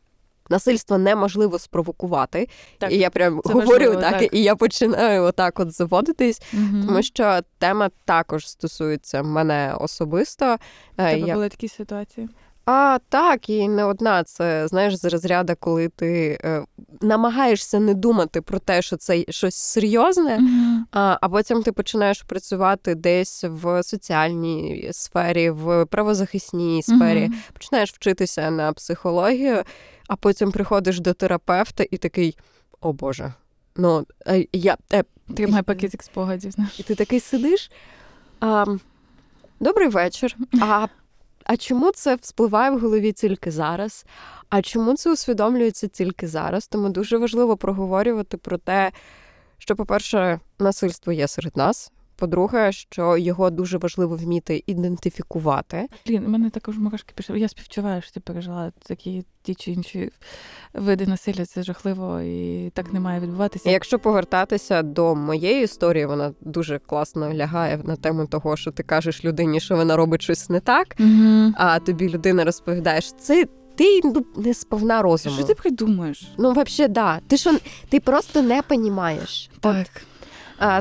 Насильство 0.50 0.98
неможливо 0.98 1.60
спровокувати, 1.60 2.50
так, 2.78 2.92
і 2.92 2.98
я 2.98 3.10
прям 3.10 3.42
говорю 3.46 3.68
важливо, 3.68 3.96
так, 3.96 4.20
так, 4.20 4.34
і 4.34 4.44
я 4.44 4.56
починаю 4.56 5.24
отак 5.24 5.60
от 5.60 5.72
заводитись, 5.72 6.42
угу. 6.54 6.86
тому 6.86 7.04
що 7.04 7.40
тема 7.58 7.90
також 8.06 8.50
стосується 8.50 9.24
мене 9.24 9.76
особисто. 9.80 10.58
Тебе 10.96 11.20
я... 11.20 11.34
були 11.34 11.50
такі 11.50 11.68
ситуації? 11.68 12.30
А 12.70 13.00
так, 13.10 13.50
і 13.50 13.68
не 13.68 13.84
одна. 13.84 14.24
Це 14.24 14.68
знаєш 14.68 14.96
з 14.96 15.06
розряду, 15.06 15.54
коли 15.60 15.90
ти 15.90 16.40
е, 16.44 16.64
намагаєшся 17.02 17.80
не 17.80 17.94
думати 17.94 18.42
про 18.42 18.60
те, 18.60 18.82
що 18.82 18.98
це 18.98 19.26
щось 19.30 19.56
серйозне, 19.56 20.38
mm-hmm. 20.38 20.78
а 20.92 21.18
а 21.22 21.30
потім 21.30 21.64
ти 21.64 21.72
починаєш 21.72 22.22
працювати 22.22 22.96
десь 22.96 23.44
в 23.44 23.84
соціальній 23.84 24.90
сфері, 24.92 25.50
в 25.50 25.86
правозахисній 25.86 26.84
сфері, 26.84 27.24
mm-hmm. 27.24 27.54
починаєш 27.54 27.94
вчитися 27.94 28.52
на 28.52 28.74
психологію, 28.74 29.64
а 30.08 30.16
потім 30.16 30.52
приходиш 30.52 31.00
до 31.00 31.14
терапевта 31.14 31.86
і 31.92 31.98
такий: 31.98 32.38
о 32.82 32.94
Боже, 32.94 33.34
ну 33.76 34.06
я 34.54 34.78
е, 34.94 35.04
тримай 35.36 35.62
пакетик 35.62 36.04
спогадів. 36.04 36.54
І 36.80 36.84
ти 36.84 36.96
такий 36.96 37.20
сидиш. 37.20 37.72
А, 38.40 38.66
Добрий 39.60 39.88
вечір. 39.88 40.36
А 40.62 40.88
а 41.48 41.58
чому 41.58 41.92
це 41.92 42.16
вспливає 42.16 42.72
в 42.72 42.80
голові 42.80 43.12
тільки 43.12 43.52
зараз? 43.52 44.06
А 44.50 44.62
чому 44.62 44.96
це 44.96 45.12
усвідомлюється 45.12 45.88
тільки 45.88 46.28
зараз? 46.28 46.68
Тому 46.68 46.90
дуже 46.90 47.18
важливо 47.18 47.58
проговорювати 47.58 48.38
про 48.38 48.58
те, 48.58 48.92
що, 49.58 49.76
по-перше, 49.76 50.40
насильство 50.60 51.14
є 51.14 51.28
серед 51.28 51.58
нас. 51.58 51.92
По-друге, 52.20 52.72
що 52.72 53.18
його 53.18 53.50
дуже 53.50 53.78
важливо 53.78 54.16
вміти 54.16 54.64
ідентифікувати. 54.68 55.88
Блін, 56.08 56.26
у 56.26 56.30
мене 56.30 56.50
також 56.50 56.78
мурашки 56.78 57.14
пішли. 57.16 57.40
Я 57.40 57.48
співчуваю, 57.48 58.02
що 58.02 58.12
ти 58.12 58.20
пережила 58.20 58.72
такі 58.88 59.26
ті 59.42 59.56
чи 59.56 59.72
інші 59.72 60.12
види 60.74 61.06
насилля. 61.06 61.46
Це 61.46 61.64
жахливо 61.64 62.22
і 62.22 62.70
так 62.74 62.94
не 62.94 63.00
має 63.00 63.20
відбуватися. 63.20 63.70
Якщо 63.70 64.00
повертатися 64.00 64.84
до 64.84 65.16
моєї 65.16 65.64
історії, 65.64 66.06
вона 66.06 66.34
дуже 66.42 66.80
класно 66.80 67.34
лягає 67.34 67.80
на 67.84 67.96
тему 67.96 68.28
того, 68.28 68.58
що 68.58 68.72
ти 68.72 68.84
кажеш 68.84 69.26
людині, 69.26 69.60
що 69.60 69.76
вона 69.76 69.96
робить 69.96 70.22
щось 70.22 70.50
не 70.50 70.60
так, 70.60 70.96
угу. 71.00 71.54
а 71.58 71.80
тобі 71.80 72.10
людина 72.10 72.44
розповідає, 72.44 73.02
що 73.02 73.18
це. 73.18 73.46
Ти 73.76 74.02
ну, 74.04 74.26
не 74.36 74.54
сповна 74.54 75.02
розуму. 75.02 75.36
Що 75.36 75.46
ти 75.46 75.54
придумаєш? 75.54 76.32
Ну, 76.38 76.52
взагалі, 76.52 76.94
да. 76.94 77.20
Ти 77.28 77.38
що 77.38 77.58
ти 77.90 78.00
просто 78.00 78.42
не 78.42 78.62
понімаєш. 78.62 79.50
Так. 79.60 79.76
От 79.78 80.07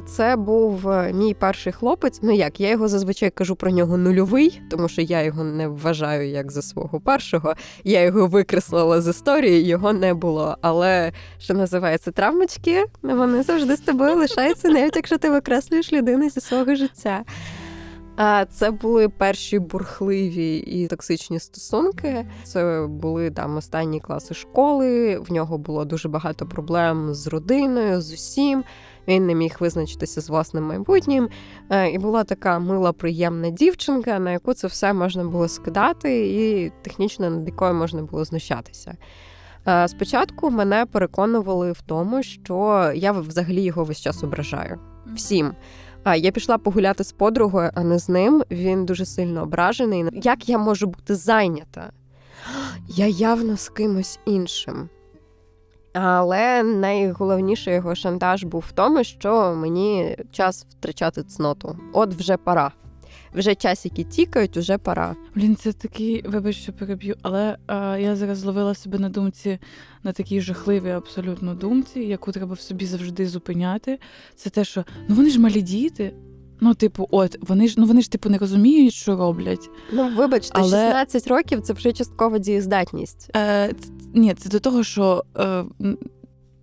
це 0.06 0.36
був 0.36 0.88
е, 0.88 1.12
мій 1.12 1.34
перший 1.34 1.72
хлопець. 1.72 2.18
Ну 2.22 2.32
як 2.32 2.60
я 2.60 2.70
його 2.70 2.88
зазвичай 2.88 3.30
кажу 3.30 3.56
про 3.56 3.70
нього 3.70 3.96
нульовий, 3.96 4.60
тому 4.70 4.88
що 4.88 5.02
я 5.02 5.22
його 5.22 5.44
не 5.44 5.68
вважаю 5.68 6.28
як 6.28 6.52
за 6.52 6.62
свого 6.62 7.00
першого. 7.00 7.54
Я 7.84 8.02
його 8.02 8.26
викреслила 8.26 9.00
з 9.00 9.08
історії, 9.08 9.66
його 9.66 9.92
не 9.92 10.14
було. 10.14 10.56
Але 10.60 11.12
що 11.38 11.54
називається 11.54 12.10
травмочки, 12.10 12.84
вони 13.02 13.42
завжди 13.42 13.76
з 13.76 13.80
тобою 13.80 14.16
лишаються, 14.16 14.68
навіть 14.68 14.96
якщо 14.96 15.18
ти 15.18 15.30
викреслюєш 15.30 15.92
людину 15.92 16.30
зі 16.30 16.40
свого 16.40 16.74
життя. 16.74 17.24
А 18.16 18.44
це 18.44 18.70
були 18.70 19.08
перші 19.08 19.58
бурхливі 19.58 20.56
і 20.56 20.86
токсичні 20.86 21.40
стосунки. 21.40 22.26
Це 22.44 22.86
були 22.88 23.30
там 23.30 23.56
останні 23.56 24.00
класи 24.00 24.34
школи. 24.34 25.18
В 25.18 25.32
нього 25.32 25.58
було 25.58 25.84
дуже 25.84 26.08
багато 26.08 26.46
проблем 26.46 27.14
з 27.14 27.26
родиною, 27.26 28.00
з 28.00 28.12
усім. 28.12 28.64
Він 29.08 29.26
не 29.26 29.34
міг 29.34 29.56
визначитися 29.60 30.20
з 30.20 30.28
власним 30.28 30.64
майбутнім. 30.64 31.28
Е, 31.70 31.90
І 31.90 31.98
була 31.98 32.24
така 32.24 32.58
мила, 32.58 32.92
приємна 32.92 33.50
дівчинка, 33.50 34.18
на 34.18 34.32
яку 34.32 34.54
це 34.54 34.66
все 34.66 34.92
можна 34.92 35.24
було 35.24 35.48
скидати, 35.48 36.28
і 36.28 36.72
технічно 36.82 37.30
над 37.30 37.46
якою 37.46 37.74
можна 37.74 38.02
було 38.02 38.24
знущатися. 38.24 38.96
Е, 39.68 39.88
Спочатку 39.88 40.50
мене 40.50 40.86
переконували 40.86 41.72
в 41.72 41.80
тому, 41.80 42.22
що 42.22 42.92
я 42.94 43.12
взагалі 43.12 43.62
його 43.62 43.84
весь 43.84 44.00
час 44.00 44.24
ображаю 44.24 44.78
всім. 45.14 45.52
А 46.04 46.16
я 46.16 46.30
пішла 46.30 46.58
погуляти 46.58 47.04
з 47.04 47.12
подругою, 47.12 47.70
а 47.74 47.82
не 47.82 47.98
з 47.98 48.08
ним. 48.08 48.44
Він 48.50 48.86
дуже 48.86 49.06
сильно 49.06 49.42
ображений. 49.42 50.04
Як 50.12 50.48
я 50.48 50.58
можу 50.58 50.86
бути 50.86 51.14
зайнята? 51.14 51.92
Я 52.88 53.06
явно 53.06 53.56
з 53.56 53.68
кимось 53.68 54.18
іншим. 54.26 54.88
Але 55.98 56.62
найголовніший 56.62 57.74
його 57.74 57.94
шантаж 57.94 58.44
був 58.44 58.64
в 58.68 58.72
тому, 58.72 59.04
що 59.04 59.54
мені 59.54 60.16
час 60.30 60.66
втрачати 60.70 61.22
цноту. 61.22 61.78
От 61.92 62.14
вже 62.14 62.36
пора. 62.36 62.72
Вже 63.34 63.54
часики 63.54 64.04
тікають, 64.04 64.56
уже 64.56 64.78
пора. 64.78 65.16
Блін, 65.34 65.56
це 65.56 65.72
такий, 65.72 66.22
вибач, 66.28 66.56
що 66.56 66.72
переб'ю, 66.72 67.16
але 67.22 67.58
а, 67.66 67.98
я 67.98 68.16
зараз 68.16 68.38
зловила 68.38 68.74
себе 68.74 68.98
на 68.98 69.08
думці 69.08 69.58
на 70.02 70.12
такій 70.12 70.40
жахливій 70.40 70.90
абсолютно 70.90 71.54
думці, 71.54 72.00
яку 72.00 72.32
треба 72.32 72.54
в 72.54 72.60
собі 72.60 72.86
завжди 72.86 73.26
зупиняти. 73.26 73.98
Це 74.34 74.50
те, 74.50 74.64
що 74.64 74.84
ну 75.08 75.14
вони 75.14 75.30
ж 75.30 75.40
малі 75.40 75.62
діти. 75.62 76.14
Ну, 76.60 76.74
типу, 76.74 77.08
от 77.10 77.36
вони 77.48 77.68
ж 77.68 77.74
ну 77.78 77.86
вони 77.86 78.02
ж 78.02 78.10
типу 78.10 78.28
не 78.30 78.38
розуміють, 78.38 78.94
що 78.94 79.16
роблять. 79.16 79.70
Ну, 79.92 80.10
вибачте, 80.16 80.52
Але- 80.54 80.68
16 80.70 81.26
років 81.26 81.60
це 81.62 81.72
вже 81.72 81.92
часткова 81.92 82.38
дієздатність. 82.38 83.30
Е, 83.36 83.74
ні, 84.14 84.34
це 84.34 84.48
до 84.48 84.60
того, 84.60 84.82
що 84.82 85.24
е, 85.38 85.64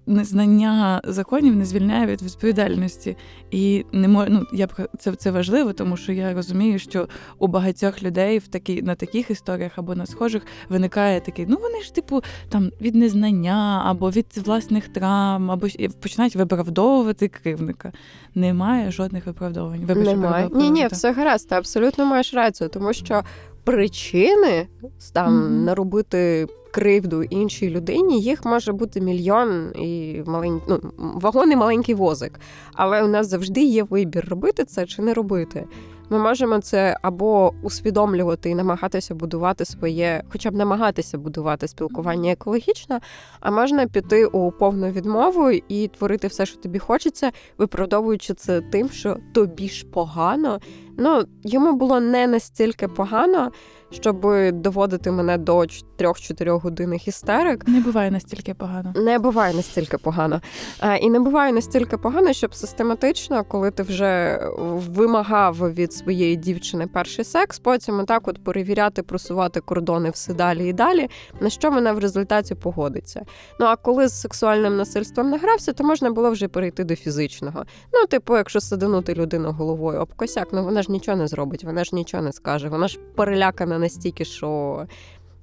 незнання 0.05 1.01
законів 1.03 1.55
не 1.55 1.65
звільняє 1.65 2.05
від 2.05 2.22
відповідальності. 2.22 3.17
І 3.51 3.86
не 3.91 4.07
мо, 4.07 4.25
ну, 4.29 4.43
я 4.53 4.67
б 4.67 4.72
це, 5.00 5.12
це 5.12 5.31
важливо, 5.31 5.74
тому 5.74 5.98
що 5.98 6.12
я 6.12 6.33
розумію, 6.33 6.79
що 6.79 7.07
у 7.39 7.48
багатьох 7.48 8.03
людей 8.03 8.39
в 8.39 8.48
такі, 8.48 8.81
на 8.81 8.95
таких 8.95 9.29
історіях 9.29 9.72
або 9.75 9.95
на 9.95 10.05
схожих 10.05 10.43
виникає 10.69 11.22
такий, 11.22 11.45
ну 11.50 11.57
вони 11.62 11.81
ж, 11.81 11.93
типу, 11.95 12.22
там 12.50 12.72
від 12.81 12.95
незнання 12.95 13.83
або 13.86 14.10
від 14.10 14.25
власних 14.45 14.88
травм, 14.88 15.51
або 15.51 15.67
і 15.67 15.88
починають 15.89 16.36
виправдовувати 16.36 17.27
кривника. 17.27 17.91
Немає 18.36 18.91
жодних 18.91 19.25
виправдовувань. 19.25 19.86
Вибач, 19.86 20.05
Немає. 20.05 20.50
Ні, 20.53 20.69
ні, 20.69 20.88
все 20.88 21.12
гаразд, 21.12 21.50
ти 21.50 21.55
абсолютно 21.55 22.05
маєш 22.05 22.33
рацію, 22.33 22.69
тому 22.69 22.93
що 22.93 23.22
причини 23.63 24.67
там 25.13 25.39
Мгм. 25.43 25.63
наробити 25.65 26.48
кривду 26.73 27.23
іншій 27.23 27.69
людині, 27.69 28.21
їх 28.21 28.45
може 28.45 28.73
бути 28.73 29.01
мільйон 29.01 29.71
і 29.75 30.21
малень... 30.25 30.61
ну, 30.67 30.79
вагон 30.97 31.51
і 31.51 31.55
маленький 31.55 31.95
возик. 31.95 32.39
Але 32.73 33.03
у 33.03 33.07
нас 33.07 33.27
завжди 33.27 33.63
є 33.63 33.83
вибір, 33.83 34.25
робити 34.29 34.65
це 34.65 34.85
чи 34.85 35.01
не 35.01 35.13
робити. 35.13 35.65
Ми 36.09 36.19
можемо 36.19 36.59
це 36.59 36.97
або 37.01 37.53
усвідомлювати 37.63 38.49
і 38.49 38.55
намагатися 38.55 39.15
будувати 39.15 39.65
своє, 39.65 40.23
хоча 40.31 40.51
б 40.51 40.55
намагатися 40.55 41.17
будувати 41.17 41.67
спілкування 41.67 42.31
екологічно, 42.31 42.99
а 43.39 43.51
можна 43.51 43.87
піти 43.87 44.25
у 44.25 44.51
повну 44.51 44.91
відмову 44.91 45.51
і 45.51 45.87
творити 45.87 46.27
все, 46.27 46.45
що 46.45 46.57
тобі 46.57 46.79
хочеться, 46.79 47.31
виправдовуючи 47.57 48.33
це 48.33 48.61
тим, 48.61 48.89
що 48.89 49.17
тобі 49.33 49.69
ж 49.69 49.85
погано. 49.85 50.59
Ну, 50.97 51.23
йому 51.43 51.73
було 51.73 51.99
не 51.99 52.27
настільки 52.27 52.87
погано, 52.87 53.51
щоб 53.89 54.27
доводити 54.51 55.11
мене 55.11 55.37
до 55.37 55.65
3-4 55.97 56.59
годинних 56.59 57.07
істерик. 57.07 57.67
Не 57.67 57.79
буває 57.79 58.12
настільки 58.12 58.53
погано. 58.53 58.93
Не 58.95 59.19
буває 59.19 59.53
настільки 59.53 59.97
погано. 59.97 60.41
А, 60.79 60.95
І 60.95 61.09
не 61.09 61.19
буває 61.19 61.53
настільки 61.53 61.97
погано, 61.97 62.33
щоб 62.33 62.55
систематично, 62.55 63.43
коли 63.43 63.71
ти 63.71 63.83
вже 63.83 64.39
вимагав 64.57 65.73
від 65.73 65.93
своєї 65.93 66.35
дівчини 66.35 66.88
перший 66.88 67.25
секс, 67.25 67.59
потім 67.59 68.00
отак 68.00 68.27
от 68.27 68.43
перевіряти, 68.43 69.03
просувати 69.03 69.59
кордони 69.59 70.09
все 70.09 70.33
далі 70.33 70.69
і 70.69 70.73
далі, 70.73 71.09
на 71.41 71.50
що 71.50 71.71
вона 71.71 71.93
в 71.93 72.00
результаті 72.00 72.55
погодиться. 72.55 73.25
Ну 73.59 73.65
а 73.65 73.75
коли 73.75 74.07
з 74.07 74.21
сексуальним 74.21 74.77
насильством 74.77 75.29
награвся, 75.29 75.73
то 75.73 75.83
можна 75.83 76.12
було 76.12 76.31
вже 76.31 76.47
перейти 76.47 76.83
до 76.83 76.95
фізичного. 76.95 77.65
Ну, 77.93 78.05
типу, 78.07 78.38
якщо 78.38 78.62
саданути 78.62 79.13
людину 79.13 79.51
головою 79.51 80.00
об 80.00 80.13
косяк, 80.13 80.47
ну 80.51 80.63
вона 80.63 80.81
ж 80.81 80.91
нічого 80.91 81.17
не 81.17 81.27
зробить, 81.27 81.63
вона 81.63 81.83
ж 81.83 81.95
нічого 81.95 82.23
не 82.23 82.31
скаже. 82.31 82.69
Вона 82.69 82.88
ж 82.88 83.00
перелякана 83.15 83.79
настільки, 83.79 84.25
що 84.25 84.77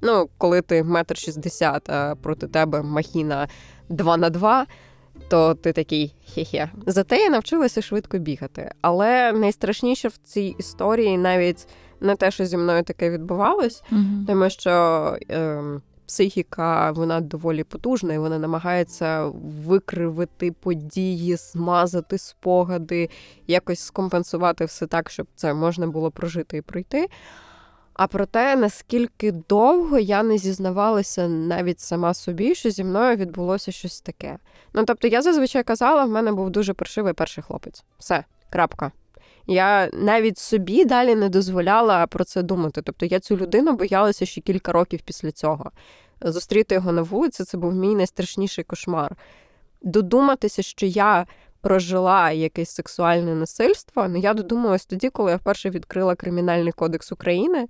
ну, 0.02 0.28
коли 0.38 0.62
ти 0.62 0.82
метр 0.82 1.16
шістдесят, 1.16 1.90
а 1.90 2.14
проти 2.22 2.46
тебе 2.46 2.82
махіна 2.82 3.48
2 3.88 4.16
на 4.16 4.30
2, 4.30 4.66
то 5.28 5.54
ти 5.54 5.72
такий 5.72 6.14
хе-хе. 6.34 6.70
Зате 6.86 7.16
я 7.16 7.30
навчилася 7.30 7.82
швидко 7.82 8.18
бігати. 8.18 8.70
Але 8.80 9.32
найстрашніше 9.32 10.08
в 10.08 10.16
цій 10.16 10.54
історії 10.58 11.18
навіть 11.18 11.68
не 12.00 12.16
те, 12.16 12.30
що 12.30 12.44
зі 12.46 12.56
мною 12.56 12.82
таке 12.82 13.10
відбувалось, 13.10 13.82
Угу. 13.92 14.00
тому 14.26 14.50
що 14.50 15.16
е, 15.30 15.62
психіка 16.06 16.90
вона 16.90 17.20
доволі 17.20 17.64
потужна, 17.64 18.14
і 18.14 18.18
вона 18.18 18.38
намагається 18.38 19.24
викривити 19.66 20.52
події, 20.52 21.36
змазати 21.36 22.18
спогади, 22.18 23.10
якось 23.46 23.80
скомпенсувати 23.80 24.64
все 24.64 24.86
так, 24.86 25.10
щоб 25.10 25.26
це 25.34 25.54
можна 25.54 25.86
було 25.86 26.10
прожити 26.10 26.56
і 26.56 26.62
пройти. 26.62 27.06
А 28.00 28.06
про 28.06 28.26
те, 28.26 28.56
наскільки 28.56 29.32
довго 29.32 29.98
я 29.98 30.22
не 30.22 30.38
зізнавалася 30.38 31.28
навіть 31.28 31.80
сама 31.80 32.14
собі, 32.14 32.54
що 32.54 32.70
зі 32.70 32.84
мною 32.84 33.16
відбулося 33.16 33.72
щось 33.72 34.00
таке. 34.00 34.38
Ну 34.74 34.84
тобто, 34.84 35.08
я 35.08 35.22
зазвичай 35.22 35.62
казала, 35.62 36.04
в 36.04 36.10
мене 36.10 36.32
був 36.32 36.50
дуже 36.50 36.74
паршивий 36.74 37.12
перший 37.12 37.44
хлопець. 37.44 37.84
Все, 37.98 38.24
крапка. 38.50 38.92
Я 39.46 39.90
навіть 39.92 40.38
собі 40.38 40.84
далі 40.84 41.14
не 41.14 41.28
дозволяла 41.28 42.06
про 42.06 42.24
це 42.24 42.42
думати. 42.42 42.82
Тобто 42.82 43.06
я 43.06 43.20
цю 43.20 43.36
людину 43.36 43.72
боялася 43.72 44.26
ще 44.26 44.40
кілька 44.40 44.72
років 44.72 45.00
після 45.04 45.32
цього. 45.32 45.70
Зустріти 46.20 46.74
його 46.74 46.92
на 46.92 47.02
вулиці 47.02 47.44
це 47.44 47.58
був 47.58 47.74
мій 47.74 47.94
найстрашніший 47.94 48.64
кошмар. 48.64 49.16
Додуматися, 49.82 50.62
що 50.62 50.86
я 50.86 51.26
прожила 51.60 52.30
якесь 52.30 52.70
сексуальне 52.70 53.34
насильство, 53.34 54.08
ну 54.08 54.18
я 54.18 54.34
додумалась 54.34 54.86
тоді, 54.86 55.10
коли 55.10 55.30
я 55.30 55.36
вперше 55.36 55.70
відкрила 55.70 56.14
Кримінальний 56.14 56.72
кодекс 56.72 57.12
України, 57.12 57.68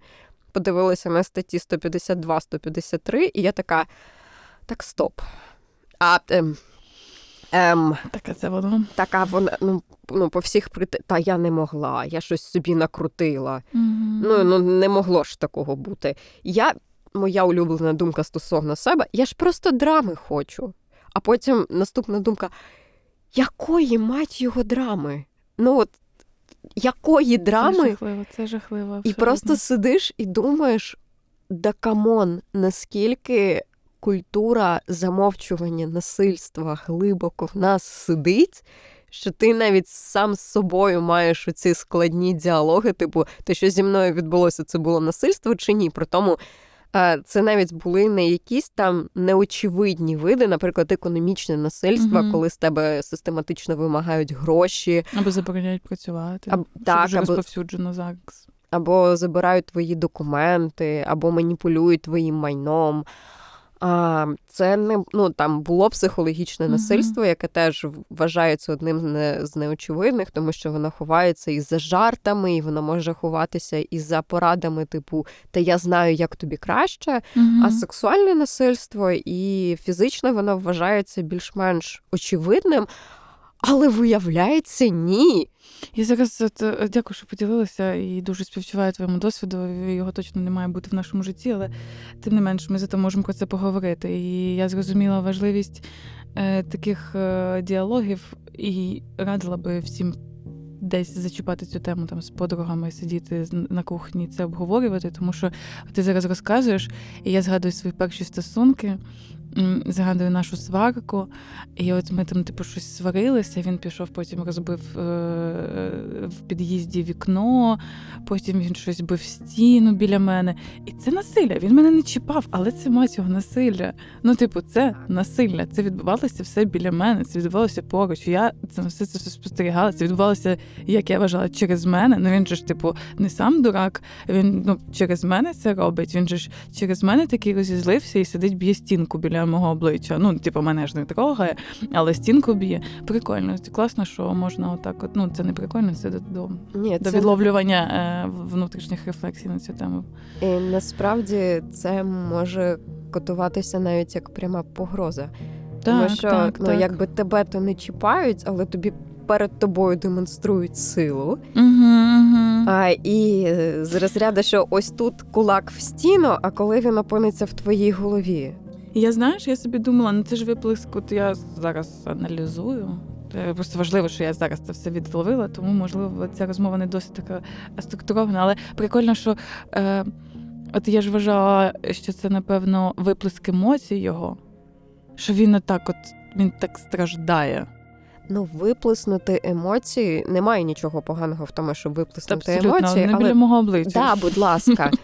подивилася 0.53 1.11
на 1.11 1.23
статті 1.23 1.59
152-153, 1.59 3.31
і 3.35 3.43
я 3.43 3.53
така: 3.53 3.87
так, 4.67 4.83
стоп. 4.83 5.21
А 5.99 6.19
ем, 6.29 6.57
ем, 7.53 7.97
Так, 8.11 8.37
це 8.37 8.49
воно. 8.49 8.85
така 8.95 9.25
вона 9.25 9.57
ну, 9.61 9.83
ну 10.11 10.29
по 10.29 10.39
всіх 10.39 10.69
прит... 10.69 10.97
Та 11.07 11.19
я 11.19 11.39
не 11.39 11.51
могла, 11.51 12.05
я 12.05 12.21
щось 12.21 12.43
собі 12.43 12.75
накрутила. 12.75 13.63
Ну, 13.73 14.45
ну 14.45 14.59
не 14.59 14.89
могло 14.89 15.25
ж 15.25 15.41
такого 15.41 15.77
бути. 15.77 16.17
Я, 16.43 16.75
моя 17.15 17.45
улюблена 17.45 17.93
думка 17.93 18.25
стосовно 18.25 18.77
себе, 18.77 19.07
я 19.13 19.27
ж 19.27 19.35
просто 19.37 19.71
драми 19.71 20.15
хочу. 20.15 20.75
А 21.13 21.21
потім 21.21 21.67
наступна 21.71 22.21
думка: 22.21 22.51
якої 23.35 23.99
мать 23.99 24.41
його 24.41 24.63
драми? 24.63 25.25
Ну 25.59 25.79
от 25.79 25.89
якої 26.75 27.39
Це 27.39 27.45
драми? 27.45 27.89
жахливо, 27.89 28.25
це 28.37 28.47
жахливо. 28.47 29.01
І 29.05 29.13
просто 29.13 29.57
сидиш 29.57 30.13
і 30.17 30.27
думаєш: 30.27 30.97
да 31.51 31.73
come 31.73 32.13
on, 32.13 32.43
наскільки 32.53 33.63
культура 34.01 34.81
замовчування 34.89 35.87
насильства 35.87 36.81
глибоко 36.87 37.49
в 37.55 37.57
нас 37.59 37.83
сидить, 37.83 38.65
що 39.11 39.31
ти 39.31 39.55
навіть 39.55 39.89
сам 39.89 40.35
з 40.35 40.41
собою 40.41 41.01
маєш 41.01 41.49
оці 41.49 41.75
складні 41.75 42.35
діалоги, 42.35 42.93
типу, 42.93 43.25
те, 43.45 43.55
що 43.55 43.71
зі 43.71 43.83
мною 43.83 44.13
відбулося, 44.15 44.65
це 44.65 44.79
було 44.79 45.01
насильство 45.01 45.55
чи 45.55 45.73
ні. 45.73 45.91
При 45.91 46.07
тому 46.07 46.39
це 47.25 47.43
навіть 47.43 47.73
були 47.73 48.09
не 48.09 48.29
якісь 48.29 48.69
там 48.69 49.09
неочевидні 49.15 50.17
види, 50.17 50.47
наприклад, 50.47 50.93
економічне 50.93 51.57
насильство, 51.57 52.21
угу. 52.21 52.33
коли 52.33 52.51
з 52.51 52.57
тебе 52.57 53.03
систематично 53.03 53.77
вимагають 53.77 54.33
гроші, 54.33 55.05
Або 55.15 55.31
забороняють 55.31 55.83
працювати. 55.83 56.51
а 56.55 56.57
так, 56.85 57.07
вже 57.07 57.19
або 57.19 57.27
розповсюджено 57.27 57.95
ЗАГС. 57.95 58.49
або 58.71 59.17
забирають 59.17 59.67
твої 59.67 59.95
документи, 59.95 61.05
або 61.09 61.31
маніпулюють 61.31 62.03
твоїм 62.03 62.35
майном. 62.35 63.05
А, 63.81 64.27
це 64.49 64.77
не 64.77 65.05
ну 65.13 65.31
там 65.31 65.61
було 65.61 65.91
психологічне 65.91 66.69
насильство, 66.69 67.25
яке 67.25 67.47
теж 67.47 67.87
вважається 68.11 68.73
одним 68.73 69.01
з 69.01 69.03
не- 69.03 69.39
з 69.47 69.57
неочевидних, 69.57 70.31
тому 70.31 70.53
що 70.53 70.73
воно 70.73 70.91
ховається 70.91 71.51
і 71.51 71.61
за 71.61 71.79
жартами, 71.79 72.55
і 72.57 72.61
воно 72.61 72.83
може 72.83 73.15
ховатися 73.15 73.77
і 73.91 73.99
за 73.99 74.23
порадами, 74.23 74.85
типу, 74.85 75.27
та 75.51 75.61
я 75.61 75.79
знаю, 75.79 76.15
як 76.15 76.37
тобі 76.37 76.57
краще. 76.57 77.21
А 77.65 77.71
сексуальне 77.71 78.35
насильство 78.35 79.11
і 79.11 79.77
фізичне 79.83 80.33
воно 80.33 80.59
вважається 80.59 81.23
більш-менш 81.23 82.03
очевидним. 82.13 82.87
Але 83.63 83.89
виявляється, 83.89 84.89
ні. 84.89 85.49
Я 85.95 86.05
зараз 86.05 86.45
е, 86.63 86.89
дякую, 86.93 87.15
що 87.15 87.27
поділилася, 87.27 87.95
і 87.95 88.23
дуже 88.23 88.45
співчуваю 88.45 88.93
твоєму 88.93 89.19
досвіду. 89.19 89.67
Його 89.69 90.13
точно 90.13 90.43
не 90.43 90.51
має 90.51 90.69
бути 90.69 90.91
в 90.91 90.95
нашому 90.95 91.23
житті, 91.23 91.51
але 91.51 91.71
тим 92.21 92.35
не 92.35 92.41
менш, 92.41 92.71
ми 92.71 92.79
зато 92.79 92.99
можемо 92.99 93.25
про 93.25 93.33
це 93.33 93.47
поговорити. 93.47 94.19
І 94.19 94.57
я 94.57 94.69
зрозуміла 94.69 95.21
важливість 95.21 95.85
е, 96.35 96.63
таких 96.63 97.15
е, 97.15 97.63
діалогів 97.63 98.33
і 98.59 99.03
радила 99.19 99.57
би 99.57 99.81
всім 99.81 100.15
десь 100.81 101.19
зачіпати 101.19 101.67
цю 101.67 101.81
тему 101.81 102.07
там 102.07 102.23
з 102.23 102.31
подругами, 102.31 102.91
сидіти 102.91 103.47
на 103.53 103.83
кухні, 103.83 104.29
це 104.29 104.45
обговорювати, 104.45 105.11
тому 105.11 105.33
що 105.33 105.53
ти 105.93 106.03
зараз 106.03 106.25
розказуєш, 106.25 106.91
і 107.25 107.33
я 107.33 107.43
згадую 107.43 107.73
свої 107.73 107.93
перші 107.93 108.25
стосунки. 108.25 108.99
Згадую 109.87 110.31
нашу 110.31 110.57
сварку, 110.57 111.27
і 111.77 111.93
от 111.93 112.13
ми 112.13 112.25
там, 112.25 112.45
типу, 112.45 112.65
щось 112.65 112.97
сварилися. 112.97 113.63
Він 113.67 113.79
пішов, 113.79 114.09
потім 114.09 114.43
розбив 114.43 114.99
е- 114.99 116.27
в 116.27 116.41
під'їзді 116.49 117.03
вікно, 117.03 117.79
потім 118.27 118.61
він 118.61 118.75
щось 118.75 119.01
бив 119.01 119.23
стіну 119.23 119.93
біля 119.93 120.19
мене. 120.19 120.55
І 120.87 120.93
це 120.93 121.11
насилля. 121.11 121.59
Він 121.63 121.75
мене 121.75 121.91
не 121.91 122.03
чіпав, 122.03 122.47
але 122.51 122.73
це 122.73 122.91
мать 122.91 123.19
його 123.19 123.31
насилля. 123.31 123.93
Ну, 124.23 124.35
типу, 124.35 124.61
це 124.61 124.95
насилля. 125.09 125.67
Це 125.67 125.83
відбувалося 125.83 126.43
все 126.43 126.65
біля 126.65 126.93
мене, 126.93 127.25
це 127.25 127.39
відбувалося 127.39 127.83
поруч. 127.83 128.29
Я 128.29 128.53
це 128.71 128.83
все 128.83 129.07
це 129.07 129.19
все 129.19 129.31
спостерігала. 129.31 129.93
Це 129.93 130.05
відбувалося, 130.05 130.57
як 130.87 131.11
я 131.11 131.19
вважала, 131.19 131.49
через 131.49 131.85
мене. 131.85 132.17
Ну 132.19 132.31
він 132.31 132.47
же 132.47 132.57
ж, 132.57 132.67
типу, 132.67 132.97
не 133.19 133.31
сам 133.31 133.63
дурак. 133.63 134.03
Він 134.29 134.63
ну 134.67 134.79
через 134.93 135.25
мене 135.25 135.55
це 135.55 135.75
робить. 135.75 136.15
Він 136.15 136.29
же 136.29 136.37
ж 136.37 136.51
через 136.79 137.03
мене 137.03 137.27
такий 137.27 137.55
розізлився 137.55 138.19
і 138.19 138.25
сидить 138.25 138.57
б'є 138.57 138.75
стінку 138.75 139.19
біля 139.19 139.40
мого 139.47 139.71
обличчя. 139.71 140.19
Ну, 140.19 140.39
типу, 140.39 140.63
мене 140.63 140.87
ж 140.87 140.97
не 140.97 141.05
трогає, 141.05 141.57
але 141.93 142.15
стінку 142.15 142.55
б'є. 142.55 142.81
Прикольно, 143.07 143.57
класно, 143.73 144.05
що 144.05 144.35
можна 144.35 144.73
отак. 144.73 145.05
От 145.05 145.11
ну 145.15 145.31
це 145.37 145.45
не 145.45 145.53
прикольно, 145.53 145.95
це 145.95 146.11
до, 146.11 146.19
до, 146.19 146.51
Ні, 146.75 146.99
до 146.99 147.11
це 147.11 147.17
відловлювання 147.17 147.81
е, 147.83 148.31
внутрішніх 148.45 149.07
рефлексій 149.07 149.49
на 149.49 149.59
цю 149.59 149.73
тему. 149.73 150.05
і 150.41 150.47
насправді 150.47 151.63
це 151.73 152.05
може 152.05 152.79
котуватися 153.11 153.81
навіть 153.81 154.15
як 154.15 154.35
пряма 154.35 154.63
погроза. 154.63 155.29
Тому 155.85 156.09
що 156.09 156.31
так, 156.31 156.57
ну, 156.61 156.67
так. 156.67 156.81
якби 156.81 157.07
тебе 157.07 157.45
то 157.45 157.61
не 157.61 157.75
чіпають, 157.75 158.43
але 158.47 158.65
тобі 158.65 158.93
перед 159.27 159.59
тобою 159.59 159.97
демонструють 159.97 160.77
силу. 160.77 161.39
Угу, 161.57 161.67
угу. 162.21 162.65
А 162.67 162.89
і 163.05 163.49
з 163.83 163.95
розряду, 163.95 164.43
що 164.43 164.67
ось 164.71 164.91
тут 164.91 165.23
кулак 165.23 165.71
в 165.71 165.81
стіну, 165.81 166.37
а 166.43 166.51
коли 166.51 166.81
він 166.81 166.99
опиниться 166.99 167.45
в 167.45 167.53
твоїй 167.53 167.91
голові. 167.91 168.55
І 168.95 169.01
я 169.01 169.13
знаєш, 169.13 169.49
я 169.49 169.57
собі 169.57 169.79
думала, 169.79 170.13
ну 170.13 170.23
це 170.23 170.37
ж 170.37 170.45
виплеск, 170.45 170.97
от 170.97 171.13
я 171.13 171.35
зараз 171.35 172.03
аналізую. 172.05 172.99
Е, 173.35 173.55
Просто 173.55 173.79
важливо, 173.79 174.09
що 174.09 174.25
я 174.25 174.33
зараз 174.33 174.61
це 174.61 174.73
все 174.73 174.91
відловила, 174.91 175.49
тому 175.49 175.73
можливо 175.73 176.29
ця 176.29 176.47
розмова 176.47 176.79
не 176.79 176.87
досить 176.87 177.15
така 177.15 177.43
структурована. 177.79 178.39
Але 178.39 178.57
прикольно, 178.75 179.15
що 179.15 179.37
е, 179.75 180.05
от 180.75 180.89
я 180.89 181.03
ж 181.03 181.11
вважала, 181.11 181.73
що 181.91 182.13
це 182.13 182.31
напевно 182.31 182.95
виплеск 182.97 183.49
емоцій 183.49 183.97
його, 183.97 184.37
що 185.15 185.33
він 185.33 185.51
не 185.51 185.61
так, 185.61 185.83
от 185.89 185.97
він 186.37 186.53
так 186.61 186.79
страждає. 186.79 187.67
Ну, 188.33 188.49
виплеснути 188.55 189.41
емоції 189.45 190.25
немає 190.29 190.63
нічого 190.63 191.03
поганого 191.03 191.45
в 191.45 191.51
тому, 191.51 191.75
щоб 191.75 191.95
виплеснути 191.95 192.53
Абсолютно, 192.53 192.79
емоції. 192.79 193.07
не 193.07 193.13
але... 193.13 193.25
біля 193.25 193.35
мого 193.35 193.59
обличчя. 193.59 193.91
Да, 193.91 194.17
будь 194.17 194.39
ласка. 194.39 194.91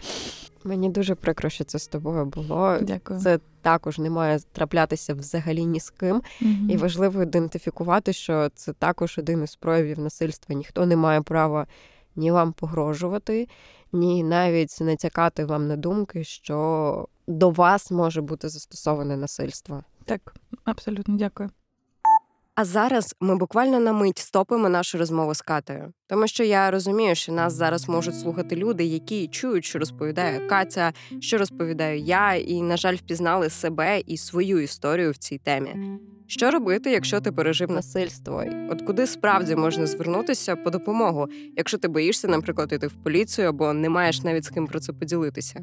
Мені 0.67 0.91
дуже 0.91 1.15
прикро, 1.15 1.51
що 1.51 1.65
це 1.65 1.79
з 1.79 1.87
тобою 1.87 2.25
було. 2.25 2.79
Дякую. 2.83 3.21
Це 3.21 3.39
також 3.63 3.99
не 3.99 4.11
має 4.11 4.39
траплятися 4.53 5.15
взагалі 5.15 5.67
ні 5.67 5.81
з 5.81 5.91
ким. 5.91 6.23
Мгм. 6.41 6.71
І 6.71 6.77
важливо 6.77 7.23
ідентифікувати, 7.23 8.13
що 8.13 8.49
це 8.55 8.73
також 8.73 9.19
один 9.19 9.45
із 9.45 9.57
проявів 9.57 9.99
насильства. 9.99 10.55
Ніхто 10.55 10.87
не 10.87 10.97
має 10.97 11.23
права 11.23 11.67
ні 12.17 12.31
вам 12.31 12.53
погрожувати, 12.53 13.49
ні 13.93 14.23
навіть 14.23 14.81
натякати 14.81 15.45
вам 15.45 15.67
на 15.67 15.77
думки, 15.77 16.25
що 16.25 17.09
до 17.27 17.51
вас 17.51 17.91
може 17.91 18.21
бути 18.21 18.49
застосоване 18.49 19.17
насильство. 19.17 19.85
Так, 20.05 20.35
абсолютно 20.65 21.17
дякую. 21.17 21.51
А 22.57 22.65
зараз 22.65 23.15
ми 23.21 23.37
буквально 23.37 23.81
на 23.81 23.93
мить 23.93 24.19
стопимо 24.19 24.69
нашу 24.69 24.99
розмову 24.99 25.35
з 25.35 25.43
Катею, 25.43 25.93
тому 26.07 26.27
що 26.27 26.45
я 26.45 26.71
розумію, 26.71 27.15
що 27.15 27.33
нас 27.33 27.55
зараз 27.55 27.89
можуть 27.89 28.21
слухати 28.21 28.57
люди, 28.57 28.85
які 28.85 29.29
чують, 29.29 29.65
що 29.65 29.79
розповідає 29.79 30.41
Катя, 30.49 30.93
що 31.21 31.39
розповідаю 31.39 31.99
я, 31.99 32.35
і, 32.35 32.63
на 32.63 32.77
жаль, 32.77 32.95
впізнали 32.95 33.51
себе 33.51 34.01
і 34.07 34.17
свою 34.17 34.61
історію 34.61 35.11
в 35.11 35.17
цій 35.17 35.39
темі. 35.39 35.99
Що 36.27 36.51
робити, 36.51 36.91
якщо 36.91 37.21
ти 37.21 37.33
пережив 37.33 37.71
насильство? 37.71 38.45
От 38.71 38.83
куди 38.83 39.07
справді 39.07 39.57
можна 39.57 39.87
звернутися 39.87 40.57
по 40.57 40.71
допомогу, 40.71 41.27
якщо 41.57 41.79
ти 41.79 41.89
боїшся, 41.89 42.29
наприклад, 42.29 42.73
іти 42.73 42.87
в 42.87 42.95
поліцію 43.05 43.49
або 43.49 43.73
не 43.73 43.89
маєш 43.89 44.23
навіть 44.23 44.45
з 44.45 44.49
ким 44.49 44.67
про 44.67 44.81
це 44.81 44.93
поділитися? 44.93 45.61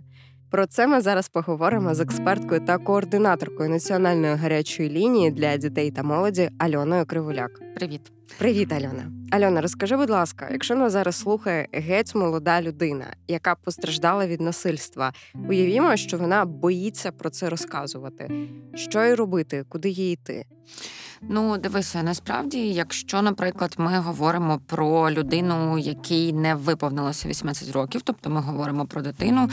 Про 0.54 0.66
це 0.66 0.88
ми 0.88 1.02
зараз 1.02 1.30
поговоримо 1.30 1.96
з 1.96 2.00
експерткою 2.00 2.62
та 2.66 2.78
координаторкою 2.78 3.70
національної 3.70 4.36
гарячої 4.36 4.90
лінії 4.90 5.32
для 5.32 5.58
дітей 5.58 5.92
та 5.92 6.04
молоді 6.04 6.50
Альоною 6.58 7.06
Кривуляк. 7.06 7.62
Привіт. 7.76 8.02
Привіт, 8.38 8.72
Альона. 8.72 9.12
Альона, 9.32 9.62
розкажи, 9.62 9.98
будь 9.98 10.10
ласка, 10.10 10.48
якщо 10.52 10.76
нас 10.76 10.94
зараз 10.94 11.16
слухає 11.16 11.68
геть 11.72 12.16
молода 12.16 12.62
людина, 12.62 13.06
яка 13.28 13.56
постраждала 13.56 14.28
від 14.28 14.42
насильства, 14.42 15.14
уявімо, 15.50 15.96
що 15.96 16.18
вона 16.18 16.46
боїться 16.46 17.12
про 17.12 17.30
це 17.30 17.50
розказувати. 17.50 18.48
Що 18.76 19.06
їй 19.06 19.14
робити, 19.14 19.66
куди 19.70 19.90
їй 19.90 20.14
йти? 20.14 20.46
Ну, 21.30 21.58
дивися, 21.58 22.04
насправді, 22.04 22.60
якщо, 22.60 23.22
наприклад, 23.22 23.76
ми 23.78 24.00
говоримо 24.00 24.60
про 24.68 25.12
людину, 25.12 25.78
якій 25.78 26.34
не 26.34 26.56
виповнилося 26.56 27.28
18 27.28 27.72
років, 27.72 28.02
тобто 28.04 28.30
ми 28.30 28.42
говоримо 28.42 28.86
про 28.86 29.02
дитину, 29.02 29.50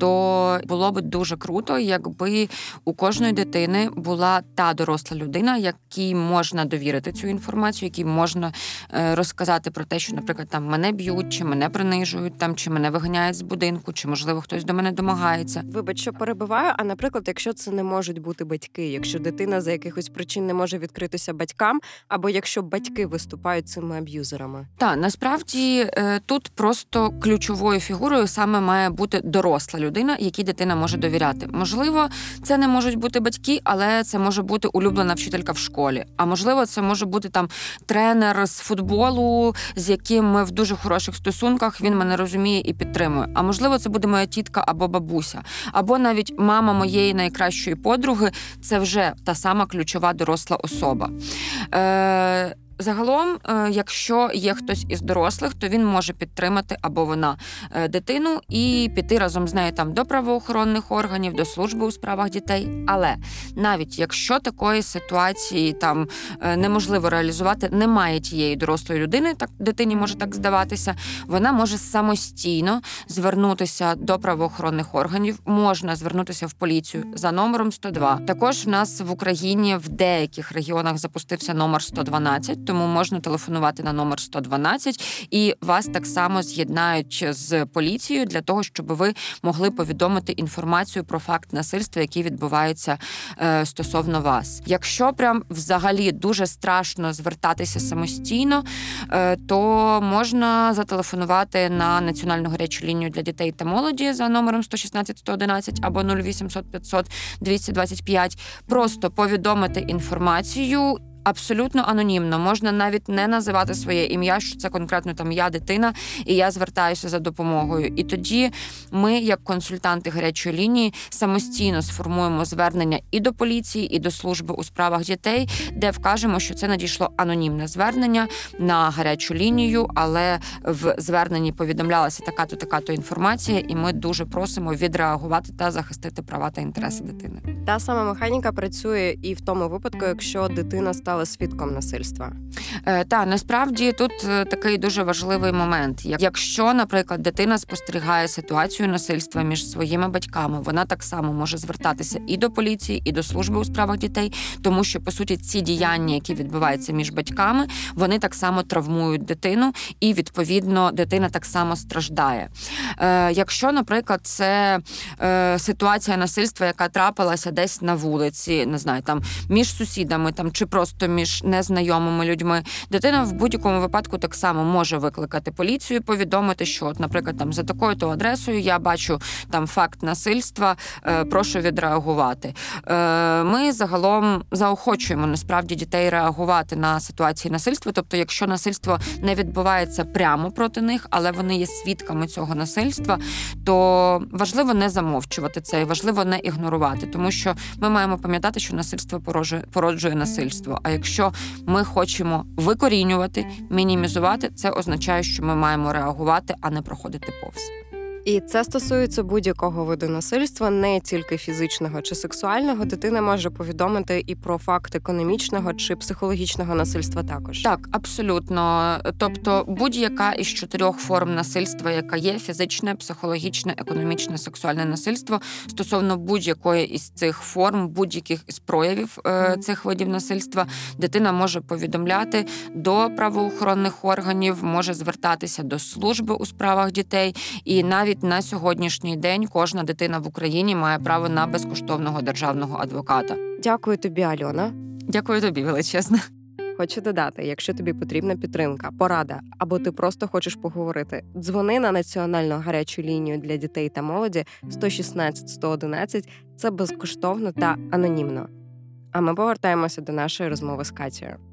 то 0.00 0.60
було 0.64 0.92
б 0.92 1.00
дуже 1.00 1.36
круто, 1.36 1.78
якби 1.78 2.48
у 2.84 2.94
кожної 2.94 3.32
дитини 3.32 3.90
була 3.96 4.42
та 4.54 4.74
доросла 4.74 5.16
людина, 5.16 5.56
якій 5.56 6.14
можна 6.14 6.64
довірити 6.64 7.12
цю 7.12 7.26
інформацію, 7.26 7.86
якій 7.86 8.04
можна 8.04 8.52
е, 8.94 9.14
розказати 9.14 9.70
про 9.70 9.84
те, 9.84 9.98
що, 9.98 10.14
наприклад, 10.14 10.48
там 10.48 10.64
мене 10.64 10.92
б'ють, 10.92 11.32
чи 11.32 11.44
мене 11.44 11.68
принижують, 11.68 12.38
там 12.38 12.54
чи 12.54 12.70
мене 12.70 12.90
виганяють 12.90 13.36
з 13.36 13.42
будинку, 13.42 13.92
чи 13.92 14.08
можливо 14.08 14.40
хтось 14.40 14.64
до 14.64 14.74
мене 14.74 14.92
домагається. 14.92 15.62
Вибач, 15.72 16.00
що 16.00 16.12
перебиваю. 16.12 16.72
А 16.76 16.84
наприклад, 16.84 17.24
якщо 17.26 17.52
це 17.52 17.70
не 17.70 17.82
можуть 17.82 18.18
бути 18.18 18.44
батьки, 18.44 18.88
якщо 18.88 19.18
дитина 19.18 19.60
за 19.60 19.72
якихось 19.72 20.08
причин 20.08 20.46
не 20.46 20.54
може 20.54 20.78
відкритися 21.08 21.32
батькам, 21.32 21.80
або 22.08 22.28
якщо 22.28 22.62
батьки 22.62 23.06
виступають 23.06 23.68
цими 23.68 23.98
аб'юзерами. 23.98 24.66
Так, 24.76 24.98
насправді 24.98 25.90
е, 25.92 26.20
тут 26.26 26.48
просто 26.54 27.10
ключовою 27.22 27.80
фігурою 27.80 28.26
саме 28.26 28.60
має 28.60 28.90
бути 28.90 29.20
доросла 29.24 29.80
людина, 29.80 30.16
якій 30.20 30.44
дитина 30.44 30.76
може 30.76 30.96
довіряти. 30.96 31.48
Можливо, 31.52 32.08
це 32.42 32.58
не 32.58 32.68
можуть 32.68 32.96
бути 32.96 33.20
батьки, 33.20 33.60
але 33.64 34.04
це 34.04 34.18
може 34.18 34.42
бути 34.42 34.68
улюблена 34.68 35.14
вчителька 35.14 35.52
в 35.52 35.58
школі. 35.58 36.04
А 36.16 36.26
можливо, 36.26 36.66
це 36.66 36.82
може 36.82 37.06
бути 37.06 37.28
там 37.28 37.48
тренер 37.86 38.46
з 38.46 38.58
футболу, 38.58 39.54
з 39.76 39.90
яким 39.90 40.24
ми 40.24 40.44
в 40.44 40.50
дуже 40.50 40.76
хороших 40.76 41.16
стосунках. 41.16 41.80
Він 41.80 41.96
мене 41.96 42.16
розуміє 42.16 42.62
і 42.64 42.74
підтримує. 42.74 43.28
А 43.34 43.42
можливо, 43.42 43.78
це 43.78 43.88
буде 43.88 44.08
моя 44.08 44.26
тітка 44.26 44.64
або 44.66 44.88
бабуся, 44.88 45.42
або 45.72 45.98
навіть 45.98 46.34
мама 46.38 46.72
моєї 46.72 47.14
найкращої 47.14 47.76
подруги. 47.76 48.30
Це 48.62 48.78
вже 48.78 49.12
та 49.24 49.34
сама 49.34 49.66
ключова 49.66 50.12
доросла 50.12 50.56
особа. 50.56 50.97
Е, 51.06 52.54
Загалом, 52.80 53.38
е, 53.48 53.70
якщо 53.70 54.30
є 54.34 54.54
хтось 54.54 54.86
із 54.88 55.00
дорослих, 55.00 55.54
то 55.54 55.68
він 55.68 55.86
може 55.86 56.12
підтримати 56.12 56.76
або 56.82 57.04
вона 57.04 57.36
е, 57.72 57.88
дитину 57.88 58.40
і 58.48 58.90
піти 58.94 59.18
разом 59.18 59.48
з 59.48 59.54
нею 59.54 59.72
там 59.72 59.92
до 59.92 60.04
правоохоронних 60.04 60.92
органів, 60.92 61.34
до 61.34 61.44
служби 61.44 61.86
у 61.86 61.90
справах 61.90 62.30
дітей. 62.30 62.68
Але 62.86 63.16
навіть 63.56 63.98
якщо 63.98 64.38
такої 64.38 64.82
ситуації 64.82 65.72
там 65.72 66.08
е, 66.40 66.56
неможливо 66.56 67.10
реалізувати, 67.10 67.68
немає 67.72 68.20
тієї 68.20 68.56
дорослої 68.56 69.00
людини, 69.00 69.34
так 69.34 69.50
дитині 69.58 69.96
може 69.96 70.14
так 70.14 70.34
здаватися, 70.34 70.96
вона 71.26 71.52
може 71.52 71.78
самостійно 71.78 72.80
звернутися 73.08 73.94
до 73.94 74.18
правоохоронних 74.18 74.94
органів, 74.94 75.40
можна 75.46 75.96
звернутися 75.96 76.46
в 76.46 76.52
поліцію 76.52 77.04
за 77.14 77.32
номером 77.32 77.72
102. 77.72 78.20
Також 78.26 78.66
в 78.66 78.68
нас 78.68 79.00
в 79.00 79.10
Україні 79.10 79.76
в 79.76 79.88
деяких 79.88 80.52
регіонах 80.52 80.98
запустився 80.98 81.54
номер 81.54 81.82
112, 81.82 82.67
тому 82.68 82.86
можна 82.86 83.20
телефонувати 83.20 83.82
на 83.82 83.92
номер 83.92 84.20
112, 84.20 85.28
і 85.30 85.54
вас 85.60 85.86
так 85.86 86.06
само 86.06 86.42
з'єднають 86.42 87.26
з 87.30 87.66
поліцією 87.66 88.26
для 88.26 88.40
того, 88.40 88.62
щоб 88.62 88.86
ви 88.86 89.14
могли 89.42 89.70
повідомити 89.70 90.32
інформацію 90.32 91.04
про 91.04 91.18
факт 91.18 91.52
насильства, 91.52 92.02
який 92.02 92.22
відбувається 92.22 92.98
е, 93.42 93.66
стосовно 93.66 94.20
вас. 94.20 94.62
Якщо 94.66 95.12
прям 95.12 95.42
взагалі 95.50 96.12
дуже 96.12 96.46
страшно 96.46 97.12
звертатися 97.12 97.80
самостійно, 97.80 98.64
е, 99.10 99.36
то 99.36 99.58
можна 100.02 100.74
зателефонувати 100.74 101.70
на 101.70 102.00
національну 102.00 102.50
гарячу 102.50 102.86
лінію 102.86 103.10
для 103.10 103.22
дітей 103.22 103.52
та 103.52 103.64
молоді 103.64 104.12
за 104.12 104.28
номером 104.28 104.62
116 104.62 105.18
111 105.18 105.78
або 105.82 106.02
0800 106.02 106.70
500 106.70 107.06
225, 107.40 108.38
просто 108.66 109.10
повідомити 109.10 109.80
інформацію. 109.80 110.98
Абсолютно 111.28 111.84
анонімно. 111.86 112.38
Можна 112.38 112.72
навіть 112.72 113.08
не 113.08 113.28
називати 113.28 113.74
своє 113.74 114.06
ім'я, 114.06 114.40
що 114.40 114.58
це 114.58 114.68
конкретно 114.68 115.14
там 115.14 115.32
я 115.32 115.50
дитина, 115.50 115.92
і 116.24 116.34
я 116.34 116.50
звертаюся 116.50 117.08
за 117.08 117.18
допомогою. 117.18 117.92
І 117.96 118.04
тоді 118.04 118.50
ми, 118.90 119.18
як 119.18 119.44
консультанти 119.44 120.10
гарячої 120.10 120.56
лінії, 120.56 120.94
самостійно 121.10 121.82
сформуємо 121.82 122.44
звернення 122.44 122.98
і 123.10 123.20
до 123.20 123.32
поліції, 123.32 123.96
і 123.96 123.98
до 123.98 124.10
служби 124.10 124.54
у 124.54 124.64
справах 124.64 125.02
дітей, 125.02 125.48
де 125.72 125.90
вкажемо, 125.90 126.40
що 126.40 126.54
це 126.54 126.68
надійшло 126.68 127.10
анонімне 127.16 127.68
звернення 127.68 128.28
на 128.58 128.90
гарячу 128.90 129.34
лінію, 129.34 129.88
але 129.94 130.38
в 130.64 130.94
зверненні 130.98 131.52
повідомлялася 131.52 132.22
така 132.24 132.46
то 132.46 132.56
така 132.56 132.80
то 132.80 132.92
інформація, 132.92 133.58
і 133.68 133.74
ми 133.74 133.92
дуже 133.92 134.24
просимо 134.24 134.74
відреагувати 134.74 135.52
та 135.52 135.70
захистити 135.70 136.22
права 136.22 136.50
та 136.50 136.60
інтереси 136.60 137.04
дитини. 137.04 137.40
Та 137.66 137.80
сама 137.80 138.04
механіка 138.04 138.52
працює 138.52 139.16
і 139.22 139.34
в 139.34 139.40
тому 139.40 139.68
випадку, 139.68 140.04
якщо 140.06 140.48
дитина 140.48 140.94
стала 140.94 141.17
свідком 141.26 141.74
насильства. 141.74 142.32
Е, 142.86 143.04
Та 143.04 143.26
насправді 143.26 143.92
тут 143.92 144.12
е, 144.28 144.44
такий 144.44 144.78
дуже 144.78 145.02
важливий 145.02 145.52
момент. 145.52 146.04
Якщо, 146.04 146.74
наприклад, 146.74 147.22
дитина 147.22 147.58
спостерігає 147.58 148.28
ситуацію 148.28 148.88
насильства 148.88 149.42
між 149.42 149.70
своїми 149.70 150.08
батьками, 150.08 150.60
вона 150.60 150.84
так 150.84 151.02
само 151.02 151.32
може 151.32 151.58
звертатися 151.58 152.20
і 152.26 152.36
до 152.36 152.50
поліції, 152.50 153.02
і 153.04 153.12
до 153.12 153.22
служби 153.22 153.58
у 153.58 153.64
справах 153.64 153.98
дітей, 153.98 154.32
тому 154.62 154.84
що 154.84 155.00
по 155.00 155.10
суті 155.10 155.36
ці 155.36 155.60
діяння, 155.60 156.14
які 156.14 156.34
відбуваються 156.34 156.92
між 156.92 157.10
батьками, 157.10 157.66
вони 157.94 158.18
так 158.18 158.34
само 158.34 158.62
травмують 158.62 159.24
дитину, 159.24 159.72
і 160.00 160.14
відповідно 160.14 160.90
дитина 160.92 161.28
так 161.28 161.44
само 161.44 161.76
страждає. 161.76 162.50
Е, 162.98 163.32
Якщо, 163.32 163.72
наприклад, 163.72 164.20
це 164.22 164.80
е, 165.20 165.58
ситуація 165.58 166.16
насильства, 166.16 166.66
яка 166.66 166.88
трапилася 166.88 167.50
десь 167.50 167.82
на 167.82 167.94
вулиці, 167.94 168.66
не 168.66 168.78
знаю, 168.78 169.02
там 169.02 169.22
між 169.48 169.76
сусідами, 169.76 170.32
там 170.32 170.52
чи 170.52 170.66
просто 170.66 171.07
між 171.08 171.42
незнайомими 171.42 172.24
людьми, 172.24 172.62
дитина 172.90 173.22
в 173.22 173.32
будь-якому 173.32 173.80
випадку 173.80 174.18
так 174.18 174.34
само 174.34 174.64
може 174.64 174.98
викликати 174.98 175.50
поліцію, 175.50 176.02
повідомити, 176.02 176.66
що, 176.66 176.86
от, 176.86 177.00
наприклад, 177.00 177.38
там 177.38 177.52
за 177.52 177.62
такою 177.62 177.96
то 177.96 178.08
адресою 178.08 178.60
я 178.60 178.78
бачу 178.78 179.20
там 179.50 179.66
факт 179.66 180.02
насильства, 180.02 180.76
е, 181.06 181.24
прошу 181.24 181.58
відреагувати. 181.58 182.54
Е, 182.86 183.44
Ми 183.44 183.72
загалом 183.72 184.42
заохочуємо 184.52 185.26
насправді 185.26 185.74
дітей 185.74 186.10
реагувати 186.10 186.76
на 186.76 187.00
ситуації 187.00 187.52
насильства. 187.52 187.92
Тобто, 187.92 188.16
якщо 188.16 188.46
насильство 188.46 188.98
не 189.22 189.34
відбувається 189.34 190.04
прямо 190.04 190.50
проти 190.50 190.80
них, 190.80 191.06
але 191.10 191.32
вони 191.32 191.56
є 191.56 191.66
свідками 191.66 192.26
цього 192.26 192.54
насильства, 192.54 193.18
то 193.64 194.22
важливо 194.32 194.74
не 194.74 194.88
замовчувати 194.90 195.60
це 195.60 195.80
і 195.80 195.84
важливо 195.84 196.24
не 196.24 196.38
ігнорувати, 196.38 197.06
тому 197.06 197.30
що 197.30 197.54
ми 197.80 197.88
маємо 197.90 198.18
пам'ятати, 198.18 198.60
що 198.60 198.76
насильство 198.76 199.20
породжує, 199.20 199.62
породжує 199.72 200.14
насильство. 200.14 200.80
А 200.88 200.90
якщо 200.90 201.32
ми 201.66 201.84
хочемо 201.84 202.44
викорінювати, 202.56 203.46
мінімізувати, 203.70 204.50
це 204.54 204.70
означає, 204.70 205.22
що 205.22 205.42
ми 205.44 205.54
маємо 205.54 205.92
реагувати, 205.92 206.54
а 206.60 206.70
не 206.70 206.82
проходити 206.82 207.32
повз. 207.42 207.87
І 208.28 208.40
це 208.40 208.64
стосується 208.64 209.22
будь-якого 209.22 209.84
виду 209.84 210.08
насильства, 210.08 210.70
не 210.70 211.00
тільки 211.00 211.38
фізичного 211.38 212.02
чи 212.02 212.14
сексуального. 212.14 212.84
Дитина 212.84 213.22
може 213.22 213.50
повідомити 213.50 214.24
і 214.26 214.34
про 214.34 214.58
факт 214.58 214.94
економічного 214.94 215.74
чи 215.74 215.96
психологічного 215.96 216.74
насильства 216.74 217.22
також. 217.22 217.62
Так, 217.62 217.88
абсолютно. 217.92 218.94
Тобто, 219.18 219.64
будь-яка 219.68 220.32
із 220.32 220.46
чотирьох 220.46 220.98
форм 220.98 221.34
насильства, 221.34 221.90
яка 221.90 222.16
є 222.16 222.38
фізичне, 222.38 222.94
психологічне, 222.94 223.74
економічне, 223.76 224.38
сексуальне 224.38 224.84
насильство, 224.84 225.40
стосовно 225.66 226.16
будь-якої 226.16 226.86
із 226.86 227.08
цих 227.08 227.38
форм, 227.38 227.88
будь-яких 227.88 228.40
із 228.46 228.58
проявів 228.58 229.18
е, 229.26 229.56
цих 229.60 229.84
видів 229.84 230.08
насильства, 230.08 230.66
дитина 230.98 231.32
може 231.32 231.60
повідомляти 231.60 232.46
до 232.74 233.10
правоохоронних 233.16 234.04
органів, 234.04 234.64
може 234.64 234.94
звертатися 234.94 235.62
до 235.62 235.78
служби 235.78 236.34
у 236.34 236.46
справах 236.46 236.92
дітей, 236.92 237.34
і 237.64 237.82
навіть 237.82 238.17
на 238.22 238.42
сьогоднішній 238.42 239.16
день 239.16 239.46
кожна 239.46 239.82
дитина 239.82 240.18
в 240.18 240.28
Україні 240.28 240.74
має 240.74 240.98
право 240.98 241.28
на 241.28 241.46
безкоштовного 241.46 242.22
державного 242.22 242.78
адвоката. 242.78 243.36
Дякую 243.62 243.96
тобі, 243.96 244.22
Альона. 244.22 244.72
Дякую 245.00 245.40
тобі 245.40 245.62
величезно. 245.62 246.18
Хочу 246.76 247.00
додати, 247.00 247.42
якщо 247.44 247.74
тобі 247.74 247.92
потрібна 247.92 248.36
підтримка, 248.36 248.90
порада 248.98 249.40
або 249.58 249.78
ти 249.78 249.92
просто 249.92 250.28
хочеш 250.28 250.54
поговорити, 250.54 251.24
дзвони 251.36 251.80
на 251.80 251.92
національну 251.92 252.54
гарячу 252.54 253.02
лінію 253.02 253.38
для 253.38 253.56
дітей 253.56 253.88
та 253.88 254.02
молоді 254.02 254.44
116 254.70 255.48
111– 255.48 256.28
Це 256.56 256.70
безкоштовно 256.70 257.52
та 257.52 257.76
анонімно. 257.90 258.48
А 259.12 259.20
ми 259.20 259.34
повертаємося 259.34 260.00
до 260.00 260.12
нашої 260.12 260.50
розмови 260.50 260.84
з 260.84 260.90
Катією. 260.90 261.47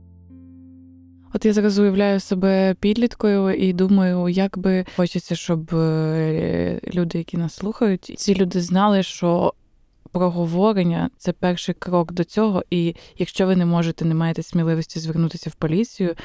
От 1.35 1.45
я 1.45 1.53
зараз 1.53 1.79
уявляю 1.79 2.19
себе 2.19 2.75
підліткою 2.79 3.53
і 3.53 3.73
думаю, 3.73 4.29
як 4.29 4.57
би 4.57 4.85
хочеться, 4.95 5.35
щоб 5.35 5.75
е, 5.75 6.79
люди, 6.93 7.17
які 7.17 7.37
нас 7.37 7.53
слухають, 7.53 8.13
ці 8.17 8.35
люди 8.35 8.61
знали, 8.61 9.03
що 9.03 9.53
проговорення 10.11 11.09
це 11.17 11.31
перший 11.31 11.75
крок 11.75 12.11
до 12.11 12.23
цього. 12.23 12.63
І 12.69 12.95
якщо 13.17 13.47
ви 13.47 13.55
не 13.55 13.65
можете, 13.65 14.05
не 14.05 14.15
маєте 14.15 14.43
сміливості 14.43 14.99
звернутися 14.99 15.49
в 15.49 15.55
поліцію, 15.55 16.15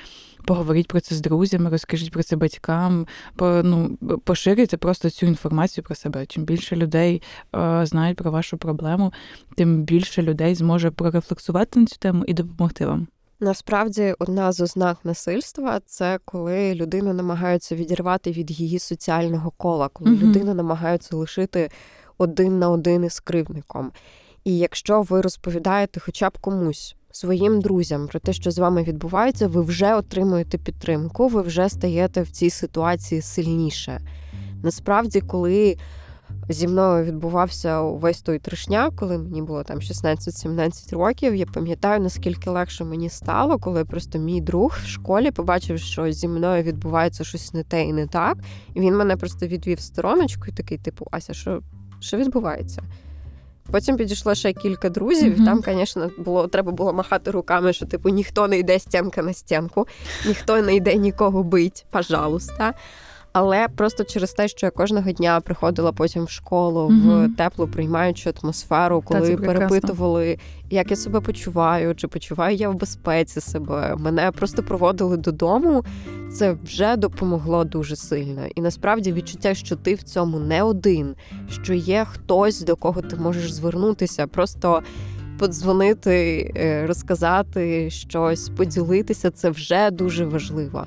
поговоріть 0.45 0.89
про 0.89 1.01
це 1.01 1.15
з 1.15 1.21
друзями, 1.21 1.71
розкажіть 1.71 2.13
про 2.13 2.23
це 2.23 2.37
батькам, 2.37 3.07
по, 3.37 3.61
ну, 3.65 3.99
поширюйте 4.25 4.77
просто 4.77 5.11
цю 5.11 5.27
інформацію 5.27 5.85
про 5.85 5.95
себе. 5.95 6.27
Чим 6.27 6.45
більше 6.45 6.77
людей 6.77 7.23
е, 7.57 7.87
знають 7.87 8.19
про 8.19 8.31
вашу 8.31 8.59
проблему, 8.59 9.13
тим 9.55 9.83
більше 9.83 10.23
людей 10.23 10.55
зможе 10.55 10.91
прорефлексувати 10.91 11.81
на 11.81 11.87
цю 11.87 11.97
тему 11.97 12.25
і 12.27 12.35
допомогти 12.35 12.87
вам. 12.87 13.07
Насправді, 13.43 14.15
одна 14.19 14.53
з 14.53 14.61
ознак 14.61 14.97
насильства 15.05 15.81
це 15.87 16.19
коли 16.25 16.75
людину 16.75 17.13
намагаються 17.13 17.75
відірвати 17.75 18.33
від 18.33 18.51
її 18.61 18.79
соціального 18.79 19.51
кола, 19.51 19.89
коли 19.93 20.11
Мгм. 20.11 20.21
людину 20.21 20.55
намагаються 20.55 21.17
лишити 21.17 21.71
один 22.19 22.59
на 22.59 22.71
один 22.71 23.05
із 23.05 23.21
кривдником. 23.21 23.93
І 24.45 24.59
якщо 24.59 25.03
ви 25.03 25.21
розповідаєте 25.21 26.01
хоча 26.01 26.29
б 26.29 26.39
комусь. 26.39 26.97
Своїм 27.13 27.61
друзям 27.61 28.09
про 28.09 28.21
те, 28.21 28.33
що 28.33 28.51
з 28.51 28.59
вами 28.59 28.83
відбувається, 28.83 29.49
ви 29.49 29.63
вже 29.63 29.95
отримуєте 29.95 30.59
підтримку, 30.59 31.29
ви 31.29 31.43
вже 31.43 31.69
стаєте 31.69 32.23
в 32.23 32.31
цій 32.31 32.51
ситуації 32.51 33.23
сильніше. 33.23 34.01
Насправді, 34.63 35.21
коли 35.21 35.77
зі 36.49 36.69
мною 36.69 37.05
відбувався 37.05 37.81
увесь 37.81 38.23
той 38.23 38.39
трешняк, 38.39 38.97
коли 38.97 39.19
мені 39.19 39.43
було 39.43 39.65
там 39.65 39.79
16-17 39.79 40.95
років. 40.95 41.35
Я 41.35 41.47
пам'ятаю, 41.47 42.01
наскільки 42.01 42.51
легше 42.51 42.85
мені 42.85 43.09
стало, 43.09 43.59
коли 43.59 43.85
просто 43.85 44.19
мій 44.19 44.41
друг 44.41 44.79
в 44.85 44.87
школі 44.87 45.31
побачив, 45.31 45.79
що 45.79 46.13
зі 46.13 46.29
мною 46.29 46.63
відбувається 46.63 47.25
щось 47.25 47.55
не 47.55 47.63
те 47.63 47.85
і 47.85 47.93
не 47.93 48.07
так. 48.07 48.39
І 48.75 48.81
він 48.81 48.97
мене 48.97 49.17
просто 49.17 49.47
відвів 49.47 49.81
стороночку 49.81 50.45
і 50.49 50.53
такий, 50.53 50.79
типу, 50.79 51.07
Ася, 51.11 51.35
що, 51.35 51.61
що 52.01 52.17
відбувається? 52.17 52.83
Потім 53.71 53.97
підійшло 53.97 54.35
ще 54.35 54.53
кілька 54.53 54.89
друзів, 54.89 55.41
і 55.41 55.45
там, 55.45 55.63
звісно, 55.65 56.11
було 56.19 56.49
треба 56.49 56.73
було 56.73 56.93
махати 56.93 57.31
руками, 57.31 57.73
що 57.73 57.87
типу 57.87 58.09
ніхто 58.09 58.49
не 58.49 58.59
йде 58.59 58.79
стінка 58.79 59.23
на 59.23 59.33
стінку, 59.33 59.87
ніхто 60.27 60.63
не 60.63 60.75
йде 60.75 60.95
нікого 60.95 61.43
бить, 61.43 61.87
пожалуйста. 61.91 62.75
Але 63.33 63.69
просто 63.69 64.05
через 64.05 64.33
те, 64.33 64.49
що 64.49 64.67
я 64.67 64.71
кожного 64.71 65.13
дня 65.13 65.41
приходила 65.41 65.93
потім 65.93 66.25
в 66.25 66.31
школу 66.31 66.89
в 66.89 67.29
теплу 67.37 67.69
приймаючу 67.69 68.33
атмосферу, 68.43 69.05
Та, 69.09 69.15
коли 69.15 69.37
прекрасно. 69.37 69.69
перепитували, 69.69 70.39
як 70.71 70.91
я 70.91 70.97
себе 70.97 71.21
почуваю, 71.21 71.95
чи 71.95 72.09
почуваю 72.09 72.57
я 72.57 72.71
в 72.71 72.75
безпеці 72.75 73.41
себе. 73.41 73.97
Мене 73.99 74.33
просто 74.33 74.63
проводили 74.63 75.17
додому. 75.17 75.85
Це 76.33 76.57
вже 76.65 76.97
допомогло 76.97 77.65
дуже 77.65 77.97
сильно. 77.97 78.41
І 78.55 78.61
насправді 78.61 79.13
відчуття, 79.13 79.55
що 79.55 79.77
ти 79.77 79.95
в 79.95 80.03
цьому 80.03 80.39
не 80.39 80.63
один, 80.63 81.15
що 81.63 81.75
є 81.75 82.07
хтось, 82.11 82.61
до 82.61 82.77
кого 82.77 83.03
ти 83.03 83.17
можеш 83.17 83.53
звернутися, 83.53 84.27
просто 84.27 84.83
подзвонити, 85.39 86.53
е, 86.57 86.87
розказати 86.87 87.91
щось, 87.91 88.49
поділитися 88.49 89.31
це 89.31 89.51
вже 89.51 89.91
дуже 89.91 90.25
важливо. 90.25 90.85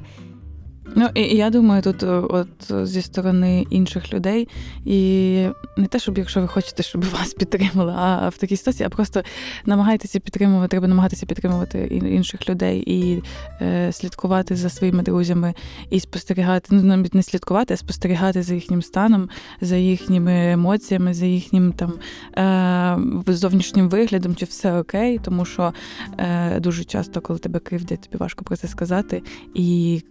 Ну 0.95 1.09
і 1.13 1.21
я 1.21 1.49
думаю, 1.49 1.81
тут 1.81 2.03
е, 2.03 2.07
от 2.07 2.87
зі 2.87 3.01
сторони 3.01 3.65
інших 3.69 4.13
людей, 4.13 4.47
і 4.85 5.47
не 5.77 5.87
те, 5.87 5.99
щоб 5.99 6.17
якщо 6.17 6.41
ви 6.41 6.47
хочете, 6.47 6.83
щоб 6.83 7.05
вас 7.19 7.33
підтримали, 7.33 7.93
а 7.97 8.29
в 8.29 8.37
такій 8.37 8.57
ситуації, 8.57 8.87
а 8.87 8.89
просто 8.89 9.23
намагайтеся 9.65 10.19
підтримувати, 10.19 10.67
треба 10.67 10.87
намагатися 10.87 11.25
підтримувати 11.25 11.83
інших 11.87 12.49
людей 12.49 12.83
і 12.87 13.23
е, 13.61 13.91
слідкувати 13.91 14.55
за 14.55 14.69
своїми 14.69 15.03
друзями, 15.03 15.53
і 15.89 15.99
спостерігати, 15.99 16.67
ну 16.71 16.81
навіть 16.83 17.13
не 17.13 17.23
слідкувати, 17.23 17.73
а 17.73 17.77
спостерігати 17.77 18.43
за 18.43 18.53
їхнім 18.53 18.81
станом, 18.81 19.29
за 19.61 19.75
їхніми 19.75 20.51
емоціями, 20.51 21.13
за 21.13 21.25
їхнім 21.25 21.73
там 21.73 21.93
е, 23.27 23.33
зовнішнім 23.33 23.89
виглядом, 23.89 24.35
чи 24.35 24.45
все 24.45 24.79
окей, 24.79 25.19
тому 25.23 25.45
що 25.45 25.73
е, 26.17 26.59
дуже 26.59 26.83
часто, 26.83 27.21
коли 27.21 27.39
тебе 27.39 27.59
кривдять, 27.59 28.01
тобі 28.01 28.17
важко 28.17 28.45
про 28.45 28.55
це 28.55 28.67
сказати. 28.67 29.23
І 29.53 30.01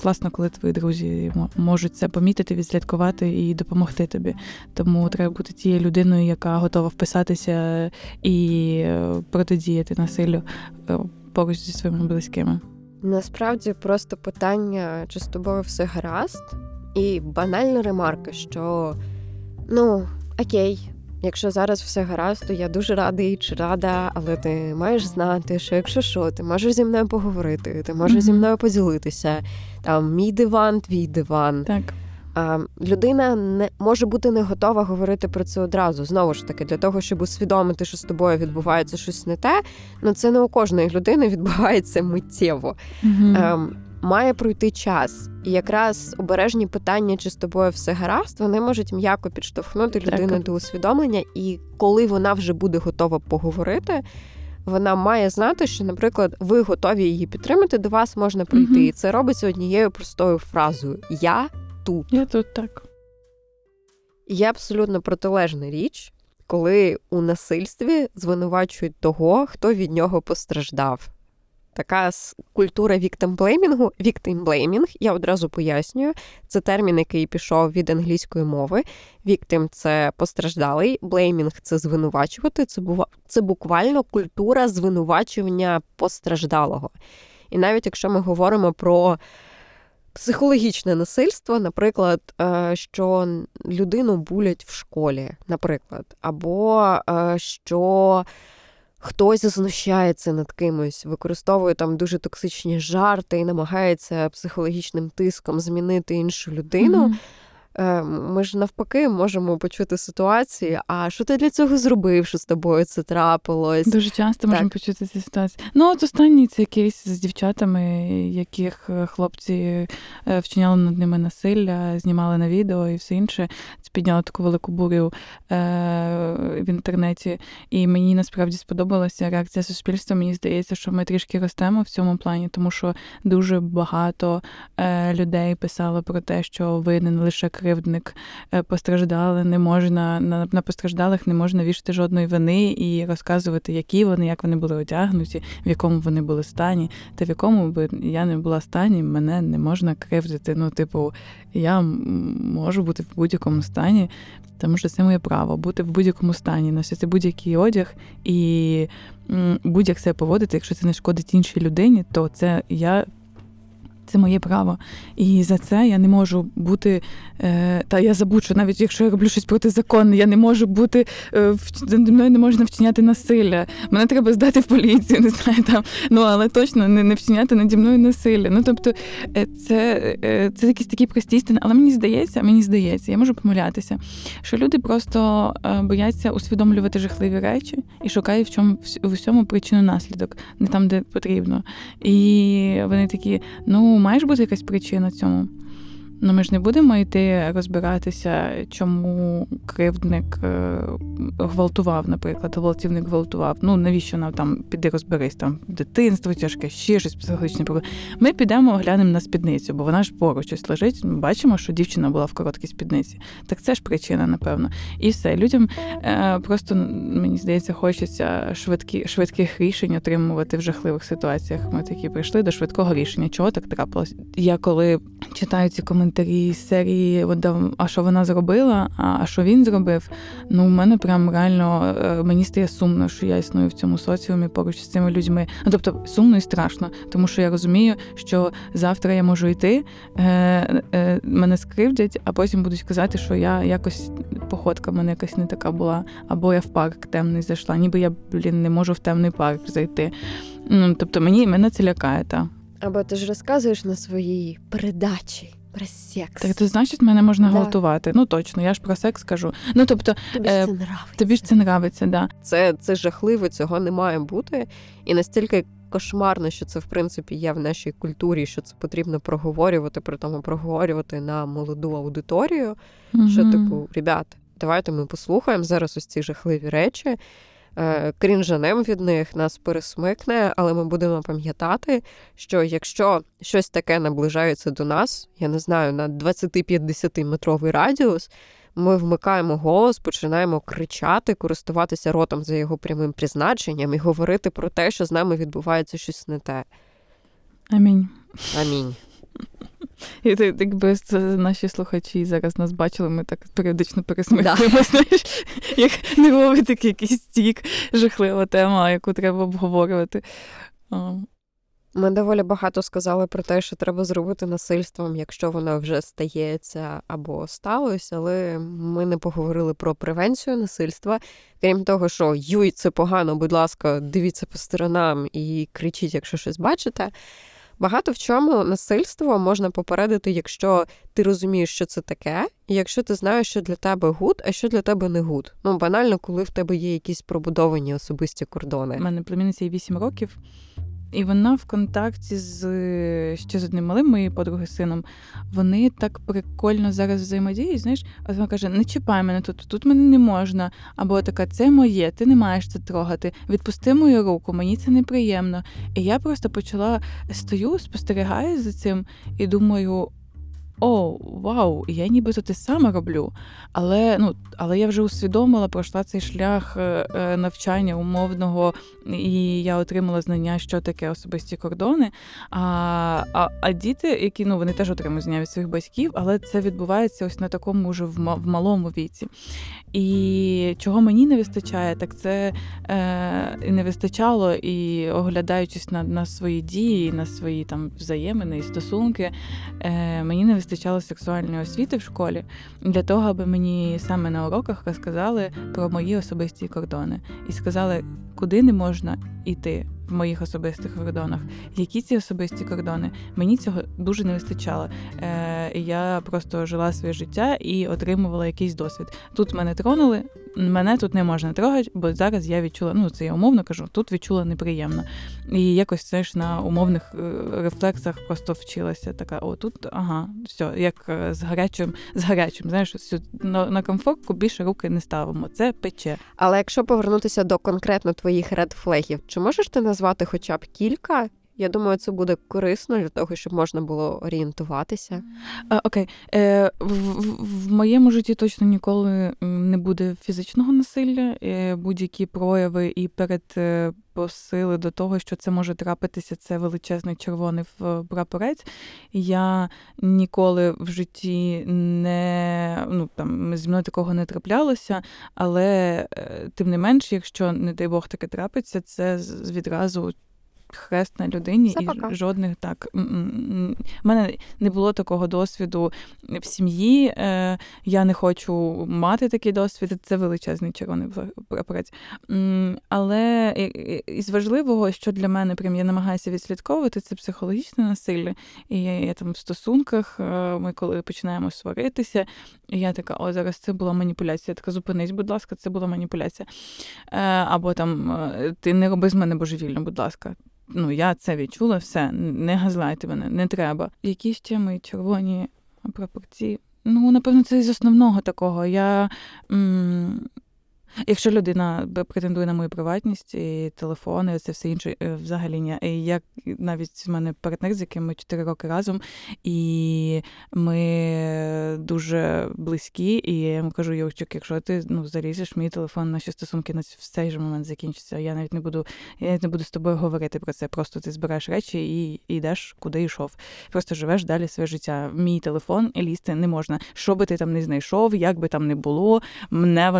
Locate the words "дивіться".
324.00-324.46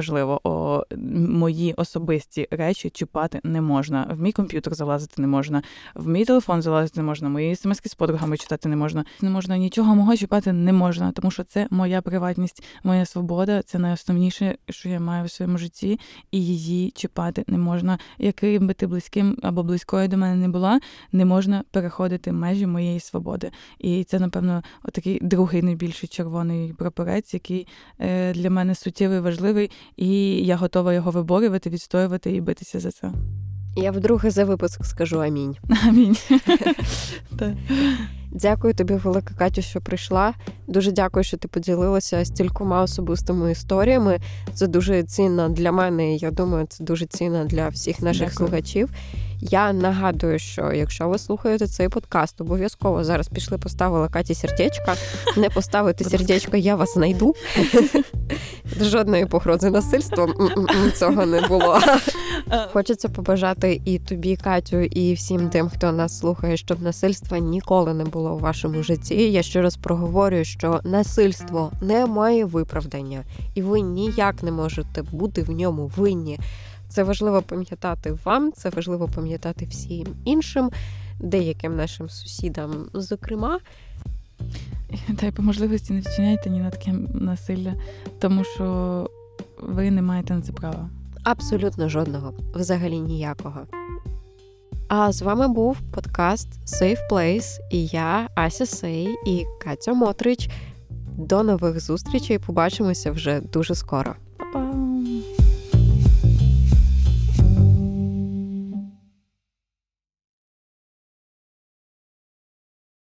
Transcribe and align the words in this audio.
Мої 1.29 1.75
особисті 1.77 2.49
речі 2.51 2.91
чіпати 2.91 3.41
не 3.45 3.61
можна. 3.61 4.07
В 4.11 4.21
мій 4.21 4.33
комп'ютер 4.33 4.75
залазити 4.75 5.23
не 5.23 5.29
можна, 5.29 5.63
в 5.95 6.09
мій 6.09 6.25
телефон 6.25 6.63
залазити 6.63 7.01
не 7.01 7.07
можна, 7.07 7.29
мої 7.29 7.57
смски 7.57 7.89
з 7.89 7.95
подругами 7.95 8.37
читати 8.37 8.69
не 8.69 8.77
можна. 8.77 9.05
Не 9.21 9.31
можна 9.31 9.57
нічого 9.57 9.95
мого 9.95 10.17
чіпати 10.17 10.53
не 10.53 10.73
можна, 10.73 11.13
тому 11.13 11.31
що 11.31 11.45
це 11.45 11.67
моя 11.71 12.03
приватність, 12.03 12.65
моя 12.85 13.07
свобода. 13.07 13.63
Це 13.63 13.79
найосновніше, 13.79 14.57
що 14.69 14.89
я 14.89 15.01
маю 15.01 15.25
в 15.25 15.31
своєму 15.31 15.59
житті, 15.59 16.01
і 16.31 16.45
її 16.45 16.91
чіпати 16.91 17.45
не 17.47 17.59
можна. 17.59 17.99
Яким 18.19 18.67
би 18.67 18.75
ти 18.75 18.87
близьким 18.87 19.37
або 19.43 19.63
близькою 19.63 20.09
до 20.09 20.17
мене 20.17 20.37
не 20.37 20.49
була, 20.49 20.81
не 21.13 21.25
можна 21.25 21.65
переходити 21.71 22.33
межі 22.33 22.67
моєї 22.67 23.01
свободи. 23.01 23.51
І 23.79 24.05
це, 24.05 24.19
напевно, 24.19 24.63
отакий 24.85 25.19
другий 25.23 25.63
найбільший 25.63 26.09
червоний 26.09 26.73
прапорець, 26.73 27.35
який 27.35 27.67
е, 27.99 28.35
для 28.35 28.51
мене 28.51 28.75
суттєвий, 28.75 29.21
важливий, 29.21 29.71
і 29.97 30.11
я 30.47 30.57
готова 30.57 30.70
його 30.95 31.11
виборювати, 31.11 31.71
відстоювати 31.71 32.33
і 32.33 32.41
битися 32.41 32.81
за 32.81 32.91
це. 32.91 33.13
Я 33.77 33.91
вдруге 33.91 34.31
за 34.31 34.45
випуск 34.45 34.85
скажу 34.85 35.21
амінь. 35.21 35.57
Амінь. 35.89 36.17
Дякую 38.33 38.75
тобі, 38.75 38.95
велика 38.95 39.35
Катю, 39.35 39.63
що 39.63 39.81
прийшла. 39.81 40.35
Дуже 40.67 40.93
дякую, 40.93 41.25
що 41.25 41.37
ти 41.37 41.49
поділилася 41.49 42.25
стількома 42.25 42.83
особистими 42.83 43.53
історіями. 43.53 44.19
Це 44.55 44.67
дуже 44.67 45.03
цінно 45.03 45.49
для 45.49 45.73
мене. 45.73 46.15
і 46.15 46.19
Я 46.19 46.31
думаю, 46.31 46.67
це 46.69 46.85
дуже 46.85 47.07
цінно 47.07 47.45
для 47.45 47.69
всіх 47.69 48.01
наших 48.01 48.29
Дякую. 48.29 48.37
слухачів. 48.49 48.91
Я 49.41 49.73
нагадую, 49.73 50.39
що 50.39 50.73
якщо 50.73 51.09
ви 51.09 51.19
слухаєте 51.19 51.67
цей 51.67 51.89
подкаст, 51.89 52.41
обов'язково 52.41 53.05
зараз 53.05 53.29
пішли, 53.29 53.59
поставили 53.59 54.09
Каті 54.09 54.35
сердечко. 54.35 54.93
Не 55.37 55.51
поставити 55.51 56.05
сердечко, 56.05 56.57
я 56.57 56.77
вас 56.77 56.95
знайду. 56.95 57.35
Жодної 58.81 59.27
погрози 59.27 59.71
насильством 59.71 60.35
цього 60.97 61.27
не 61.27 61.41
було. 61.41 61.79
Хочеться 62.73 63.09
побажати 63.09 63.81
і 63.85 63.99
тобі, 63.99 64.37
Катю, 64.37 64.77
і 64.81 65.15
всім 65.15 65.51
тим, 65.51 65.69
хто 65.69 65.93
нас 65.93 66.19
слухає, 66.19 66.57
щоб 66.57 66.83
насильства 66.83 67.39
ніколи 67.39 67.95
не 67.95 68.05
було 68.05 68.35
у 68.35 68.39
вашому 68.39 68.83
житті. 68.83 69.33
Я 69.33 69.43
ще 69.43 69.63
раз 69.63 69.77
проговорюю, 69.77 70.45
що 70.45 70.81
насильство 70.85 71.73
не 71.81 72.07
має 72.07 72.45
виправдання, 72.45 73.25
і 73.55 73.63
ви 73.63 73.81
ніяк 73.81 74.43
не 74.43 74.53
можете 74.53 75.03
бути 75.03 75.43
в 75.43 75.51
ньому 75.51 75.87
винні. 75.97 76.39
Це 76.89 77.03
важливо 77.03 77.43
пам'ятати 77.43 78.19
вам, 78.25 78.53
це 78.53 78.71
важливо 78.71 79.09
пам'ятати 79.15 79.65
всім 79.65 80.07
іншим, 80.25 80.71
деяким 81.21 81.77
нашим 81.77 82.11
сусідам, 82.11 82.87
зокрема. 82.95 83.59
Та 85.17 85.27
й 85.27 85.31
по 85.31 85.43
можливості 85.43 85.93
не 85.93 86.01
вчиняйте 86.01 86.51
ні 86.51 86.61
на 86.61 86.71
таке 86.71 86.93
насилля, 87.15 87.75
тому 88.19 88.45
що 88.45 89.11
ви 89.59 89.91
не 89.91 90.03
маєте 90.03 90.35
на 90.35 90.43
це 90.43 90.53
права. 90.53 90.91
Абсолютно 91.25 91.89
жодного, 91.89 92.35
взагалі 92.55 92.99
ніякого. 92.99 93.61
А 94.89 95.13
з 95.13 95.23
вами 95.23 95.49
був 95.49 95.77
подкаст 95.95 96.49
Safe 96.67 97.09
Place 97.11 97.59
і 97.71 97.87
я, 97.87 98.29
Ася 98.35 98.67
Сей 98.67 99.09
і 99.27 99.45
Катя 99.65 99.93
Мотрич. 99.93 100.51
До 101.17 101.43
нових 101.43 101.81
зустрічей. 101.81 102.39
Побачимося 102.39 103.11
вже 103.11 103.41
дуже 103.41 103.75
скоро. 103.75 104.15
Па-па! 104.39 104.75